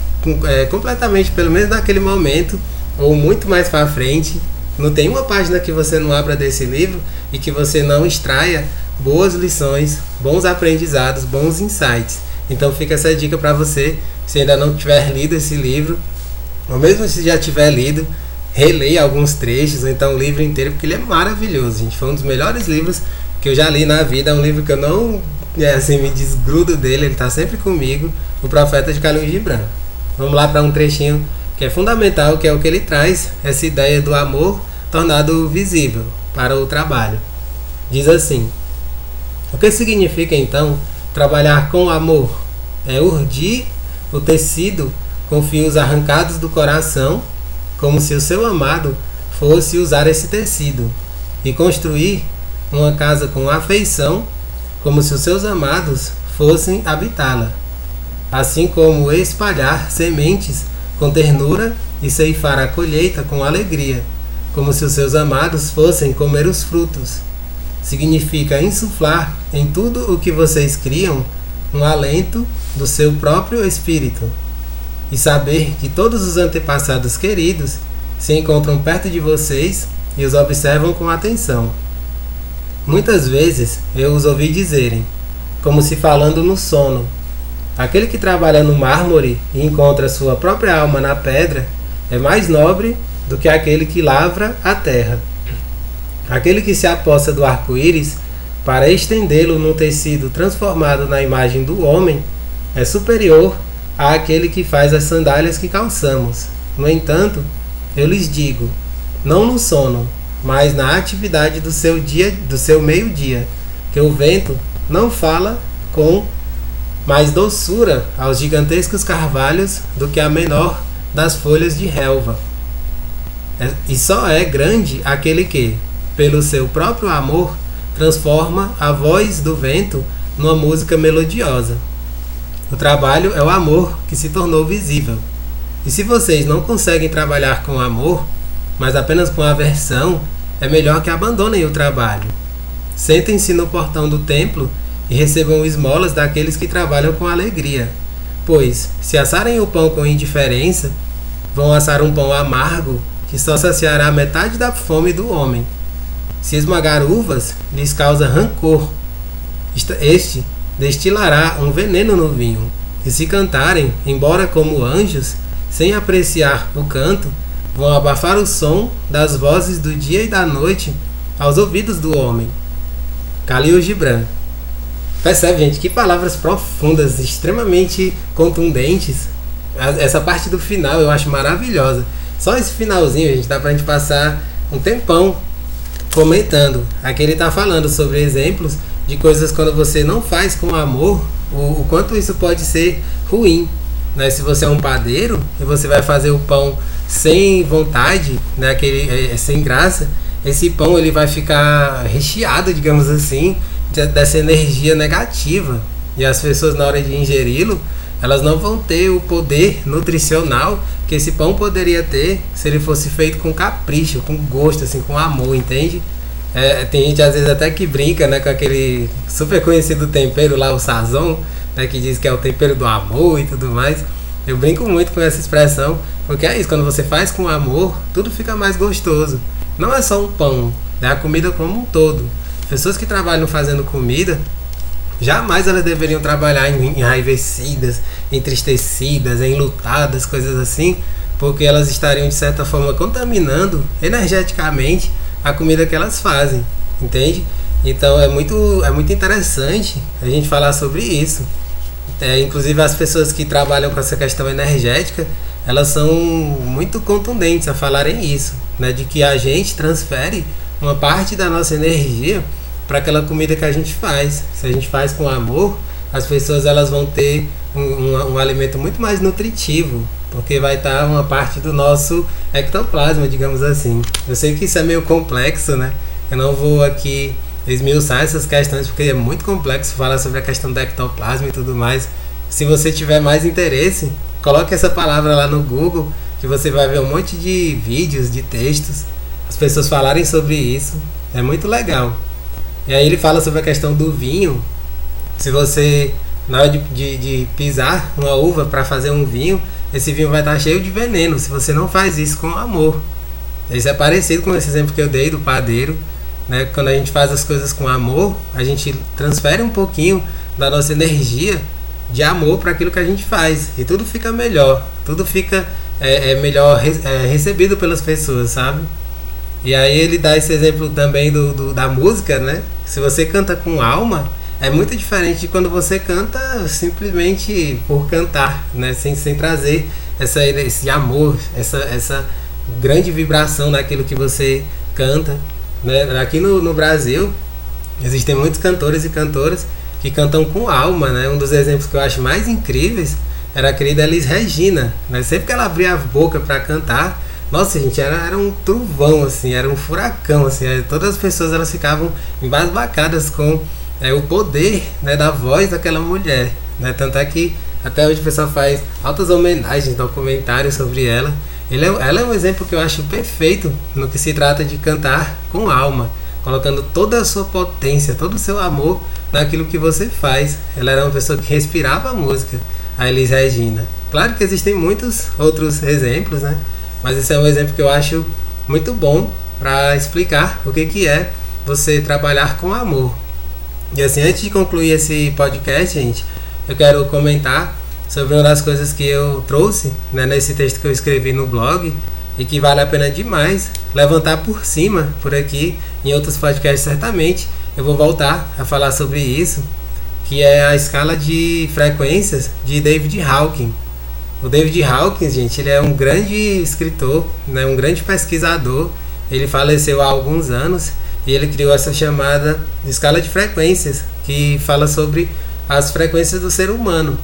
é, 0.48 0.64
completamente, 0.66 1.30
pelo 1.30 1.50
menos 1.50 1.70
naquele 1.70 2.00
momento, 2.00 2.58
ou 2.98 3.14
muito 3.14 3.48
mais 3.48 3.68
para 3.68 3.86
frente. 3.86 4.40
Não 4.78 4.92
tem 4.92 5.08
uma 5.08 5.22
página 5.22 5.58
que 5.58 5.72
você 5.72 5.98
não 5.98 6.12
abra 6.12 6.36
desse 6.36 6.64
livro 6.64 7.00
e 7.32 7.38
que 7.38 7.50
você 7.50 7.82
não 7.82 8.06
extraia 8.06 8.64
boas 8.98 9.34
lições, 9.34 9.98
bons 10.20 10.44
aprendizados, 10.44 11.24
bons 11.24 11.60
insights. 11.60 12.18
Então 12.48 12.72
fica 12.72 12.94
essa 12.94 13.14
dica 13.14 13.36
para 13.36 13.52
você, 13.52 13.96
se 14.26 14.38
ainda 14.38 14.56
não 14.56 14.74
tiver 14.74 15.12
lido 15.12 15.34
esse 15.34 15.56
livro, 15.56 15.98
ou 16.68 16.78
mesmo 16.78 17.08
se 17.08 17.22
já 17.22 17.38
tiver 17.38 17.70
lido, 17.70 18.06
releia 18.52 19.02
alguns 19.02 19.34
trechos, 19.34 19.82
ou 19.82 19.88
então 19.88 20.14
o 20.14 20.18
livro 20.18 20.42
inteiro, 20.42 20.72
porque 20.72 20.86
ele 20.86 20.94
é 20.94 20.98
maravilhoso, 20.98 21.80
gente. 21.80 21.96
Foi 21.96 22.08
um 22.08 22.14
dos 22.14 22.22
melhores 22.22 22.66
livros 22.66 23.02
que 23.46 23.50
eu 23.50 23.54
já 23.54 23.70
li 23.70 23.86
na 23.86 24.02
vida. 24.02 24.32
É 24.32 24.34
um 24.34 24.42
livro 24.42 24.64
que 24.64 24.72
eu 24.72 24.76
não 24.76 25.22
é, 25.56 25.70
assim, 25.70 26.02
me 26.02 26.10
desgrudo 26.10 26.76
dele, 26.76 27.04
ele 27.04 27.12
está 27.12 27.30
sempre 27.30 27.56
comigo. 27.56 28.12
O 28.42 28.48
Profeta 28.48 28.92
de 28.92 28.98
Khalil 28.98 29.24
Gibran. 29.24 29.60
Vamos 30.18 30.34
lá 30.34 30.48
para 30.48 30.64
um 30.64 30.72
trechinho 30.72 31.24
que 31.56 31.64
é 31.64 31.70
fundamental, 31.70 32.38
que 32.38 32.48
é 32.48 32.52
o 32.52 32.58
que 32.58 32.66
ele 32.66 32.80
traz, 32.80 33.30
essa 33.44 33.64
ideia 33.64 34.02
do 34.02 34.12
amor 34.12 34.60
tornado 34.90 35.48
visível 35.48 36.04
para 36.34 36.56
o 36.56 36.66
trabalho. 36.66 37.20
Diz 37.88 38.08
assim: 38.08 38.50
O 39.52 39.58
que 39.58 39.70
significa 39.70 40.34
então 40.34 40.76
trabalhar 41.14 41.70
com 41.70 41.88
amor? 41.88 42.28
É 42.84 43.00
urdir 43.00 43.66
o 44.12 44.20
tecido 44.20 44.92
com 45.28 45.40
fios 45.40 45.76
arrancados 45.76 46.38
do 46.38 46.48
coração, 46.48 47.22
como 47.78 48.00
se 48.00 48.12
o 48.12 48.20
seu 48.20 48.44
amado 48.44 48.96
fosse 49.38 49.78
usar 49.78 50.08
esse 50.08 50.26
tecido, 50.26 50.90
e 51.44 51.52
construir 51.52 52.24
uma 52.72 52.92
casa 52.92 53.28
com 53.28 53.48
afeição, 53.48 54.24
como 54.82 55.02
se 55.02 55.14
os 55.14 55.20
seus 55.20 55.44
amados 55.44 56.12
fossem 56.36 56.82
habitá-la, 56.84 57.52
assim 58.30 58.66
como 58.66 59.10
espalhar 59.10 59.90
sementes 59.90 60.64
com 60.98 61.10
ternura 61.10 61.74
e 62.02 62.10
ceifar 62.10 62.58
a 62.58 62.68
colheita 62.68 63.22
com 63.22 63.42
alegria, 63.42 64.02
como 64.54 64.72
se 64.72 64.84
os 64.84 64.92
seus 64.92 65.14
amados 65.14 65.70
fossem 65.70 66.12
comer 66.12 66.46
os 66.46 66.62
frutos. 66.62 67.18
Significa 67.82 68.60
insuflar 68.60 69.34
em 69.52 69.66
tudo 69.66 70.12
o 70.12 70.18
que 70.18 70.32
vocês 70.32 70.76
criam 70.76 71.24
um 71.72 71.84
alento 71.84 72.46
do 72.74 72.86
seu 72.86 73.12
próprio 73.12 73.64
espírito 73.64 74.28
e 75.10 75.16
saber 75.16 75.74
que 75.80 75.88
todos 75.88 76.22
os 76.26 76.36
antepassados 76.36 77.16
queridos 77.16 77.76
se 78.18 78.32
encontram 78.34 78.78
perto 78.78 79.08
de 79.08 79.20
vocês 79.20 79.86
e 80.18 80.24
os 80.24 80.34
observam 80.34 80.92
com 80.92 81.08
atenção. 81.08 81.70
Muitas 82.86 83.26
vezes 83.26 83.80
eu 83.96 84.14
os 84.14 84.24
ouvi 84.24 84.48
dizerem, 84.48 85.04
como 85.60 85.82
se 85.82 85.96
falando 85.96 86.42
no 86.44 86.56
sono: 86.56 87.04
aquele 87.76 88.06
que 88.06 88.16
trabalha 88.16 88.62
no 88.62 88.76
mármore 88.76 89.40
e 89.52 89.64
encontra 89.64 90.08
sua 90.08 90.36
própria 90.36 90.76
alma 90.76 91.00
na 91.00 91.16
pedra 91.16 91.66
é 92.10 92.16
mais 92.16 92.48
nobre 92.48 92.96
do 93.28 93.36
que 93.36 93.48
aquele 93.48 93.86
que 93.86 94.00
lavra 94.00 94.56
a 94.62 94.72
terra. 94.74 95.18
Aquele 96.30 96.62
que 96.62 96.76
se 96.76 96.86
aposta 96.86 97.32
do 97.32 97.44
arco-íris 97.44 98.18
para 98.64 98.88
estendê-lo 98.88 99.58
num 99.58 99.74
tecido 99.74 100.30
transformado 100.30 101.08
na 101.08 101.20
imagem 101.20 101.64
do 101.64 101.84
homem 101.84 102.22
é 102.74 102.84
superior 102.84 103.56
àquele 103.98 104.48
que 104.48 104.62
faz 104.62 104.94
as 104.94 105.04
sandálias 105.04 105.58
que 105.58 105.68
calçamos. 105.68 106.46
No 106.78 106.88
entanto, 106.88 107.42
eu 107.96 108.06
lhes 108.06 108.30
digo: 108.30 108.70
não 109.24 109.44
no 109.44 109.58
sono, 109.58 110.08
mas 110.46 110.76
na 110.76 110.96
atividade 110.96 111.58
do 111.58 111.72
seu 111.72 111.98
dia, 111.98 112.30
do 112.48 112.56
seu 112.56 112.80
meio-dia, 112.80 113.48
que 113.92 114.00
o 114.00 114.12
vento 114.12 114.56
não 114.88 115.10
fala 115.10 115.58
com 115.92 116.24
mais 117.04 117.32
doçura 117.32 118.06
aos 118.16 118.38
gigantescos 118.38 119.02
carvalhos 119.02 119.80
do 119.96 120.06
que 120.06 120.20
a 120.20 120.30
menor 120.30 120.80
das 121.12 121.34
folhas 121.34 121.76
de 121.76 121.86
relva. 121.86 122.38
É, 123.58 123.72
e 123.88 123.98
só 123.98 124.28
é 124.28 124.44
grande 124.44 125.00
aquele 125.04 125.44
que, 125.44 125.76
pelo 126.16 126.40
seu 126.40 126.68
próprio 126.68 127.08
amor, 127.08 127.56
transforma 127.96 128.72
a 128.78 128.92
voz 128.92 129.40
do 129.40 129.56
vento 129.56 130.04
numa 130.38 130.54
música 130.54 130.96
melodiosa. 130.96 131.76
O 132.70 132.76
trabalho 132.76 133.32
é 133.34 133.42
o 133.42 133.50
amor 133.50 133.98
que 134.08 134.14
se 134.14 134.28
tornou 134.28 134.64
visível. 134.64 135.18
E 135.84 135.90
se 135.90 136.04
vocês 136.04 136.46
não 136.46 136.60
conseguem 136.60 137.08
trabalhar 137.08 137.64
com 137.64 137.80
amor, 137.80 138.24
mas 138.78 138.94
apenas 138.94 139.28
com 139.28 139.42
aversão, 139.42 140.20
é 140.60 140.68
melhor 140.68 141.02
que 141.02 141.10
abandonem 141.10 141.64
o 141.64 141.70
trabalho. 141.70 142.28
Sentem-se 142.94 143.52
no 143.52 143.66
portão 143.66 144.08
do 144.08 144.20
templo 144.20 144.70
e 145.10 145.14
recebam 145.14 145.64
esmolas 145.64 146.12
daqueles 146.12 146.56
que 146.56 146.66
trabalham 146.66 147.12
com 147.12 147.26
alegria. 147.26 147.90
Pois, 148.46 148.90
se 149.00 149.18
assarem 149.18 149.60
o 149.60 149.66
pão 149.66 149.90
com 149.90 150.06
indiferença, 150.06 150.90
vão 151.54 151.72
assar 151.72 152.02
um 152.02 152.12
pão 152.12 152.32
amargo 152.32 153.00
que 153.28 153.38
só 153.38 153.56
saciará 153.56 154.10
metade 154.10 154.56
da 154.56 154.72
fome 154.72 155.12
do 155.12 155.30
homem. 155.30 155.66
Se 156.40 156.56
esmagar 156.56 157.02
uvas, 157.02 157.54
lhes 157.72 157.92
causa 157.92 158.28
rancor. 158.28 158.88
Este 160.00 160.44
destilará 160.78 161.58
um 161.60 161.72
veneno 161.72 162.16
no 162.16 162.28
vinho. 162.28 162.70
E 163.04 163.10
se 163.10 163.26
cantarem, 163.26 163.92
embora 164.04 164.46
como 164.46 164.84
anjos, 164.84 165.36
sem 165.70 165.92
apreciar 165.92 166.70
o 166.74 166.84
canto, 166.84 167.28
vão 167.76 167.94
abafar 167.94 168.38
o 168.38 168.46
som 168.46 168.90
das 169.10 169.36
vozes 169.36 169.78
do 169.78 169.94
dia 169.94 170.22
e 170.22 170.28
da 170.28 170.46
noite 170.46 170.94
aos 171.38 171.58
ouvidos 171.58 171.98
do 171.98 172.16
homem. 172.16 172.48
Khalil 173.46 173.80
Gibran. 173.80 174.24
Percebe, 175.22 175.58
gente, 175.58 175.78
que 175.78 175.90
palavras 175.90 176.36
profundas, 176.36 177.18
extremamente 177.18 178.14
contundentes. 178.34 179.28
Essa 179.98 180.20
parte 180.20 180.48
do 180.48 180.58
final 180.58 181.00
eu 181.00 181.10
acho 181.10 181.28
maravilhosa. 181.28 182.04
Só 182.38 182.56
esse 182.56 182.72
finalzinho, 182.72 183.34
gente, 183.34 183.48
dá 183.48 183.60
pra 183.60 183.70
gente 183.72 183.82
passar 183.82 184.42
um 184.72 184.78
tempão 184.78 185.36
comentando. 186.14 186.86
Aqui 187.02 187.22
ele 187.22 187.36
tá 187.36 187.50
falando 187.50 187.88
sobre 187.88 188.22
exemplos 188.22 188.74
de 189.06 189.16
coisas 189.16 189.52
quando 189.52 189.74
você 189.74 190.02
não 190.02 190.22
faz 190.22 190.54
com 190.54 190.74
amor, 190.74 191.22
o, 191.52 191.56
o 191.56 191.86
quanto 191.88 192.16
isso 192.16 192.34
pode 192.34 192.62
ser 192.62 193.02
ruim. 193.30 193.68
Né? 194.14 194.30
Se 194.30 194.42
você 194.42 194.64
é 194.64 194.68
um 194.68 194.78
padeiro 194.78 195.42
e 195.60 195.64
você 195.64 195.86
vai 195.86 196.02
fazer 196.02 196.30
o 196.30 196.38
pão 196.38 196.78
sem 197.06 197.62
vontade, 197.64 198.38
né, 198.56 198.70
aquele, 198.70 199.08
é, 199.08 199.32
é, 199.32 199.36
sem 199.36 199.62
graça, 199.62 200.08
esse 200.44 200.70
pão 200.70 200.98
ele 200.98 201.10
vai 201.10 201.26
ficar 201.26 202.04
recheado, 202.04 202.72
digamos 202.72 203.08
assim, 203.08 203.56
de, 203.92 204.06
dessa 204.06 204.38
energia 204.38 204.94
negativa. 204.94 205.80
E 206.16 206.24
as 206.24 206.40
pessoas 206.40 206.74
na 206.74 206.86
hora 206.86 207.00
de 207.02 207.14
ingeri-lo, 207.14 207.80
elas 208.22 208.42
não 208.42 208.58
vão 208.58 208.78
ter 208.78 209.10
o 209.10 209.20
poder 209.20 209.82
nutricional 209.84 210.82
que 211.06 211.14
esse 211.14 211.32
pão 211.32 211.54
poderia 211.54 212.02
ter 212.02 212.40
se 212.54 212.68
ele 212.68 212.80
fosse 212.80 213.10
feito 213.10 213.38
com 213.38 213.52
capricho, 213.52 214.20
com 214.22 214.36
gosto, 214.36 214.84
assim, 214.84 215.00
com 215.02 215.16
amor, 215.18 215.54
entende? 215.54 216.00
É, 216.54 216.84
tem 216.84 217.08
gente 217.08 217.20
às 217.20 217.34
vezes 217.34 217.48
até 217.48 217.70
que 217.70 217.86
brinca 217.86 218.26
né, 218.26 218.40
com 218.40 218.48
aquele 218.48 219.10
super 219.28 219.62
conhecido 219.62 220.06
tempero 220.06 220.56
lá, 220.56 220.72
o 220.72 220.78
sazon, 220.78 221.38
né, 221.76 221.86
que 221.86 222.00
diz 222.00 222.18
que 222.18 222.26
é 222.26 222.32
o 222.32 222.38
tempero 222.38 222.74
do 222.74 222.86
amor 222.86 223.38
e 223.38 223.44
tudo 223.44 223.66
mais. 223.66 223.98
Eu 224.46 224.56
brinco 224.56 224.88
muito 224.88 225.10
com 225.10 225.20
essa 225.20 225.40
expressão, 225.40 225.98
porque 226.26 226.46
é 226.46 226.56
isso, 226.56 226.68
quando 226.68 226.84
você 226.84 227.02
faz 227.02 227.32
com 227.32 227.48
amor, 227.48 227.98
tudo 228.14 228.30
fica 228.30 228.54
mais 228.54 228.76
gostoso. 228.76 229.40
Não 229.76 229.92
é 229.92 230.00
só 230.00 230.24
um 230.24 230.30
pão, 230.32 230.72
é 231.02 231.08
a 231.08 231.16
comida 231.16 231.50
como 231.50 231.80
um 231.80 231.84
todo. 231.84 232.24
Pessoas 232.68 232.96
que 232.96 233.04
trabalham 233.04 233.48
fazendo 233.48 233.82
comida, 233.82 234.38
jamais 235.20 235.66
elas 235.66 235.82
deveriam 235.82 236.20
trabalhar 236.20 236.70
enraivecidas, 236.70 238.00
entristecidas, 238.30 239.40
enlutadas, 239.40 240.24
coisas 240.24 240.56
assim, 240.56 240.96
porque 241.40 241.64
elas 241.64 241.90
estariam 241.90 242.28
de 242.28 242.34
certa 242.34 242.64
forma 242.64 242.94
contaminando 242.94 243.84
energeticamente 244.00 245.10
a 245.42 245.52
comida 245.52 245.84
que 245.86 245.94
elas 245.94 246.20
fazem, 246.20 246.64
entende? 247.02 247.44
Então 247.84 248.20
é 248.20 248.28
muito, 248.28 248.82
é 248.84 248.90
muito 248.90 249.12
interessante 249.12 250.00
a 250.22 250.26
gente 250.26 250.48
falar 250.48 250.72
sobre 250.72 251.02
isso. 251.02 251.42
É, 252.20 252.40
inclusive 252.40 252.80
as 252.80 252.94
pessoas 252.94 253.32
que 253.32 253.44
trabalham 253.44 253.90
com 253.90 254.00
essa 254.00 254.16
questão 254.16 254.48
energética, 254.48 255.26
elas 255.66 255.88
são 255.88 256.14
muito 256.14 257.00
contundentes 257.00 257.68
a 257.68 257.74
falarem 257.74 258.24
isso, 258.24 258.54
né? 258.78 258.92
De 258.92 259.04
que 259.04 259.22
a 259.22 259.36
gente 259.36 259.74
transfere 259.74 260.44
uma 260.80 260.94
parte 260.94 261.36
da 261.36 261.50
nossa 261.50 261.74
energia 261.74 262.42
para 262.86 262.98
aquela 262.98 263.22
comida 263.22 263.56
que 263.56 263.64
a 263.64 263.72
gente 263.72 263.92
faz. 263.92 264.44
Se 264.54 264.66
a 264.66 264.72
gente 264.72 264.86
faz 264.86 265.12
com 265.12 265.28
amor, 265.28 265.76
as 266.12 266.26
pessoas 266.26 266.64
elas 266.64 266.88
vão 266.88 267.04
ter 267.04 267.48
um, 267.74 267.80
um, 267.80 268.32
um 268.32 268.38
alimento 268.38 268.78
muito 268.78 269.00
mais 269.00 269.20
nutritivo, 269.20 270.06
porque 270.30 270.60
vai 270.60 270.76
estar 270.76 271.04
uma 271.06 271.24
parte 271.24 271.60
do 271.60 271.72
nosso 271.72 272.24
ectoplasma, 272.54 273.28
digamos 273.28 273.62
assim. 273.62 274.02
Eu 274.28 274.36
sei 274.36 274.54
que 274.54 274.64
isso 274.64 274.78
é 274.78 274.82
meio 274.82 275.02
complexo, 275.02 275.76
né? 275.76 275.92
Eu 276.30 276.36
não 276.36 276.54
vou 276.54 276.82
aqui 276.82 277.34
esmiuçar 277.66 278.22
essas 278.22 278.46
questões 278.46 278.86
porque 278.86 279.04
é 279.04 279.14
muito 279.14 279.44
complexo 279.44 279.94
falar 279.94 280.18
sobre 280.18 280.38
a 280.38 280.42
questão 280.42 280.72
do 280.72 280.78
ectoplasma 280.78 281.48
e 281.48 281.52
tudo 281.52 281.74
mais. 281.74 282.08
Se 282.48 282.64
você 282.64 282.92
tiver 282.92 283.20
mais 283.20 283.44
interesse, 283.44 284.12
coloque 284.42 284.74
essa 284.74 284.88
palavra 284.88 285.34
lá 285.34 285.46
no 285.46 285.62
Google 285.62 286.10
que 286.40 286.46
você 286.46 286.70
vai 286.70 286.88
ver 286.88 287.00
um 287.00 287.06
monte 287.06 287.36
de 287.36 287.74
vídeos, 287.84 288.30
de 288.30 288.42
textos, 288.42 289.04
as 289.48 289.56
pessoas 289.56 289.88
falarem 289.88 290.24
sobre 290.24 290.54
isso. 290.54 290.94
É 291.34 291.42
muito 291.42 291.66
legal. 291.66 292.16
E 292.86 292.94
aí 292.94 293.04
ele 293.04 293.16
fala 293.16 293.40
sobre 293.40 293.60
a 293.60 293.62
questão 293.62 293.94
do 293.94 294.12
vinho. 294.12 294.62
Se 295.38 295.50
você, 295.50 296.14
na 296.48 296.60
hora 296.60 296.68
de, 296.68 296.78
de, 296.78 297.16
de 297.16 297.48
pisar 297.56 298.12
uma 298.16 298.34
uva 298.34 298.64
para 298.64 298.84
fazer 298.84 299.10
um 299.10 299.24
vinho, 299.24 299.60
esse 299.92 300.12
vinho 300.12 300.30
vai 300.30 300.40
estar 300.40 300.58
cheio 300.60 300.80
de 300.80 300.90
veneno. 300.90 301.38
Se 301.38 301.48
você 301.48 301.72
não 301.72 301.88
faz 301.88 302.18
isso 302.18 302.38
com 302.38 302.48
amor. 302.48 303.00
Isso 303.70 303.88
é 303.88 303.94
parecido 303.94 304.42
com 304.42 304.54
esse 304.54 304.68
exemplo 304.68 304.94
que 304.94 305.00
eu 305.00 305.08
dei 305.08 305.30
do 305.30 305.40
padeiro 305.40 305.96
né? 306.48 306.66
Quando 306.72 306.88
a 306.88 306.94
gente 306.94 307.10
faz 307.10 307.30
as 307.32 307.44
coisas 307.44 307.72
com 307.72 307.88
amor, 307.88 308.36
a 308.54 308.62
gente 308.62 308.94
transfere 309.16 309.62
um 309.62 309.70
pouquinho 309.70 310.22
da 310.56 310.70
nossa 310.70 310.92
energia 310.92 311.60
de 312.10 312.22
amor 312.22 312.58
para 312.58 312.70
aquilo 312.70 312.90
que 312.90 312.98
a 312.98 313.04
gente 313.04 313.24
faz 313.24 313.70
e 313.76 313.84
tudo 313.84 314.04
fica 314.04 314.32
melhor, 314.32 314.86
tudo 315.04 315.24
fica 315.24 315.66
é, 316.00 316.32
é 316.32 316.40
melhor 316.40 316.80
é, 316.84 317.26
recebido 317.26 317.76
pelas 317.76 318.00
pessoas, 318.00 318.50
sabe? 318.50 318.82
E 319.64 319.74
aí 319.74 319.98
ele 319.98 320.18
dá 320.18 320.36
esse 320.36 320.52
exemplo 320.52 320.88
também 320.90 321.32
do, 321.32 321.52
do, 321.52 321.74
da 321.74 321.88
música, 321.88 322.38
né? 322.38 322.62
Se 322.84 323.00
você 323.00 323.26
canta 323.26 323.56
com 323.56 323.80
alma, 323.82 324.30
é 324.60 324.70
muito 324.70 324.96
diferente 324.96 325.40
de 325.40 325.48
quando 325.48 325.68
você 325.68 325.98
canta 325.98 326.68
simplesmente 326.68 327.80
por 327.86 328.08
cantar, 328.08 328.64
né? 328.72 328.94
Sem, 328.94 329.16
sem 329.16 329.34
trazer 329.34 329.88
essa, 330.18 330.44
esse 330.44 330.88
amor, 330.88 331.36
essa, 331.56 331.78
essa 331.78 332.24
grande 332.80 333.10
vibração 333.10 333.70
naquilo 333.70 334.04
que 334.04 334.14
você 334.14 334.62
canta. 334.94 335.36
Né? 335.84 336.18
Aqui 336.20 336.40
no, 336.40 336.62
no 336.62 336.74
Brasil 336.74 337.32
existem 338.02 338.34
muitos 338.34 338.60
cantores 338.60 339.04
e 339.04 339.08
cantoras 339.08 339.66
que 340.00 340.10
cantam 340.10 340.44
com 340.44 340.68
alma, 340.68 341.08
né? 341.08 341.28
Um 341.28 341.38
dos 341.38 341.52
exemplos 341.52 341.86
que 341.86 341.96
eu 341.96 342.00
acho 342.00 342.20
mais 342.20 342.46
incríveis 342.46 343.16
era 343.54 343.70
a 343.70 343.72
querida 343.72 344.02
Elis 344.02 344.26
Regina, 344.26 344.94
né? 345.08 345.22
Sempre 345.22 345.46
que 345.46 345.52
ela 345.52 345.64
abria 345.64 345.94
a 345.94 345.96
boca 345.96 346.38
para 346.38 346.60
cantar, 346.60 347.22
nossa, 347.50 347.78
gente, 347.78 348.00
era, 348.00 348.16
era 348.26 348.36
um 348.36 348.50
trovão, 348.64 349.24
assim, 349.24 349.54
era 349.54 349.68
um 349.68 349.76
furacão, 349.76 350.46
assim, 350.46 350.66
todas 350.88 351.10
as 351.10 351.16
pessoas 351.16 351.52
elas 351.52 351.70
ficavam 351.70 352.12
embasbacadas 352.42 353.30
com 353.30 353.62
é, 354.00 354.12
o 354.12 354.22
poder 354.22 354.82
né, 355.02 355.16
da 355.16 355.30
voz 355.30 355.70
daquela 355.70 356.00
mulher, 356.00 356.52
né? 356.78 356.92
Tanto 356.92 357.16
é 357.18 357.24
que 357.24 357.56
até 357.84 358.06
hoje 358.06 358.20
o 358.20 358.24
pessoal 358.24 358.48
faz 358.48 358.82
altas 359.02 359.30
homenagens, 359.30 359.96
documentários 359.96 360.74
sobre 360.74 361.06
ela. 361.06 361.32
Ele 361.70 361.84
é, 361.84 361.88
ela 361.88 362.20
é 362.20 362.24
um 362.24 362.32
exemplo 362.32 362.66
que 362.66 362.74
eu 362.74 362.80
acho 362.80 363.02
perfeito 363.04 363.72
no 363.94 364.08
que 364.08 364.18
se 364.18 364.32
trata 364.32 364.64
de 364.64 364.78
cantar 364.78 365.36
com 365.50 365.68
alma, 365.68 366.10
colocando 366.44 366.82
toda 366.94 367.20
a 367.20 367.24
sua 367.24 367.44
potência, 367.44 368.14
todo 368.14 368.34
o 368.34 368.38
seu 368.38 368.58
amor 368.58 369.02
naquilo 369.32 369.64
que 369.64 369.76
você 369.76 370.06
faz. 370.06 370.58
Ela 370.76 370.92
era 370.92 371.04
uma 371.04 371.10
pessoa 371.10 371.38
que 371.38 371.52
respirava 371.52 372.10
a 372.10 372.14
música, 372.14 372.60
a 372.96 373.08
Elis 373.08 373.30
Regina. 373.30 373.86
Claro 374.10 374.34
que 374.34 374.44
existem 374.44 374.74
muitos 374.74 375.26
outros 375.38 375.82
exemplos, 375.82 376.42
né? 376.42 376.56
Mas 377.02 377.18
esse 377.18 377.32
é 377.32 377.38
um 377.38 377.46
exemplo 377.46 377.74
que 377.74 377.82
eu 377.82 377.90
acho 377.90 378.24
muito 378.68 378.94
bom 378.94 379.30
para 379.58 379.96
explicar 379.96 380.60
o 380.64 380.72
que, 380.72 380.86
que 380.86 381.08
é 381.08 381.32
você 381.64 382.00
trabalhar 382.00 382.58
com 382.58 382.72
amor. 382.72 383.14
E 383.94 384.02
assim, 384.02 384.20
antes 384.22 384.42
de 384.42 384.50
concluir 384.50 384.90
esse 384.90 385.32
podcast, 385.36 385.98
gente, 385.98 386.24
eu 386.68 386.76
quero 386.76 387.04
comentar 387.06 387.76
sobre 388.08 388.34
uma 388.34 388.42
das 388.42 388.60
coisas 388.60 388.92
que 388.92 389.06
eu 389.06 389.44
trouxe 389.46 389.92
né, 390.12 390.26
nesse 390.26 390.54
texto 390.54 390.80
que 390.80 390.86
eu 390.86 390.92
escrevi 390.92 391.32
no 391.32 391.46
blog 391.46 391.92
e 392.38 392.44
que 392.44 392.60
vale 392.60 392.80
a 392.80 392.86
pena 392.86 393.10
demais 393.10 393.70
levantar 393.94 394.38
por 394.38 394.64
cima 394.64 395.08
por 395.22 395.34
aqui 395.34 395.78
em 396.04 396.14
outros 396.14 396.36
podcasts 396.36 396.80
certamente 396.80 397.48
eu 397.76 397.84
vou 397.84 397.96
voltar 397.96 398.52
a 398.58 398.64
falar 398.64 398.92
sobre 398.92 399.20
isso 399.20 399.62
que 400.26 400.42
é 400.42 400.66
a 400.66 400.74
escala 400.74 401.16
de 401.16 401.68
frequências 401.72 402.50
de 402.64 402.80
David 402.80 403.20
Hawkins 403.22 403.86
o 404.42 404.48
David 404.48 404.82
Hawkins 404.82 405.32
gente 405.32 405.60
ele 405.60 405.70
é 405.70 405.80
um 405.80 405.94
grande 405.94 406.34
escritor 406.34 407.26
né, 407.48 407.64
um 407.64 407.74
grande 407.74 408.02
pesquisador. 408.02 408.90
Ele 409.30 409.48
faleceu 409.48 410.00
há 410.00 410.04
alguns 410.04 410.50
anos 410.50 410.92
e 411.26 411.32
ele 411.32 411.48
criou 411.48 411.74
essa 411.74 411.92
chamada 411.92 412.60
escala 412.86 413.20
de 413.20 413.28
frequências 413.28 414.04
que 414.24 414.58
fala 414.58 414.86
sobre 414.86 415.28
as 415.68 415.90
frequências 415.90 416.40
do 416.42 416.50
ser 416.50 416.70
humano 416.70 417.18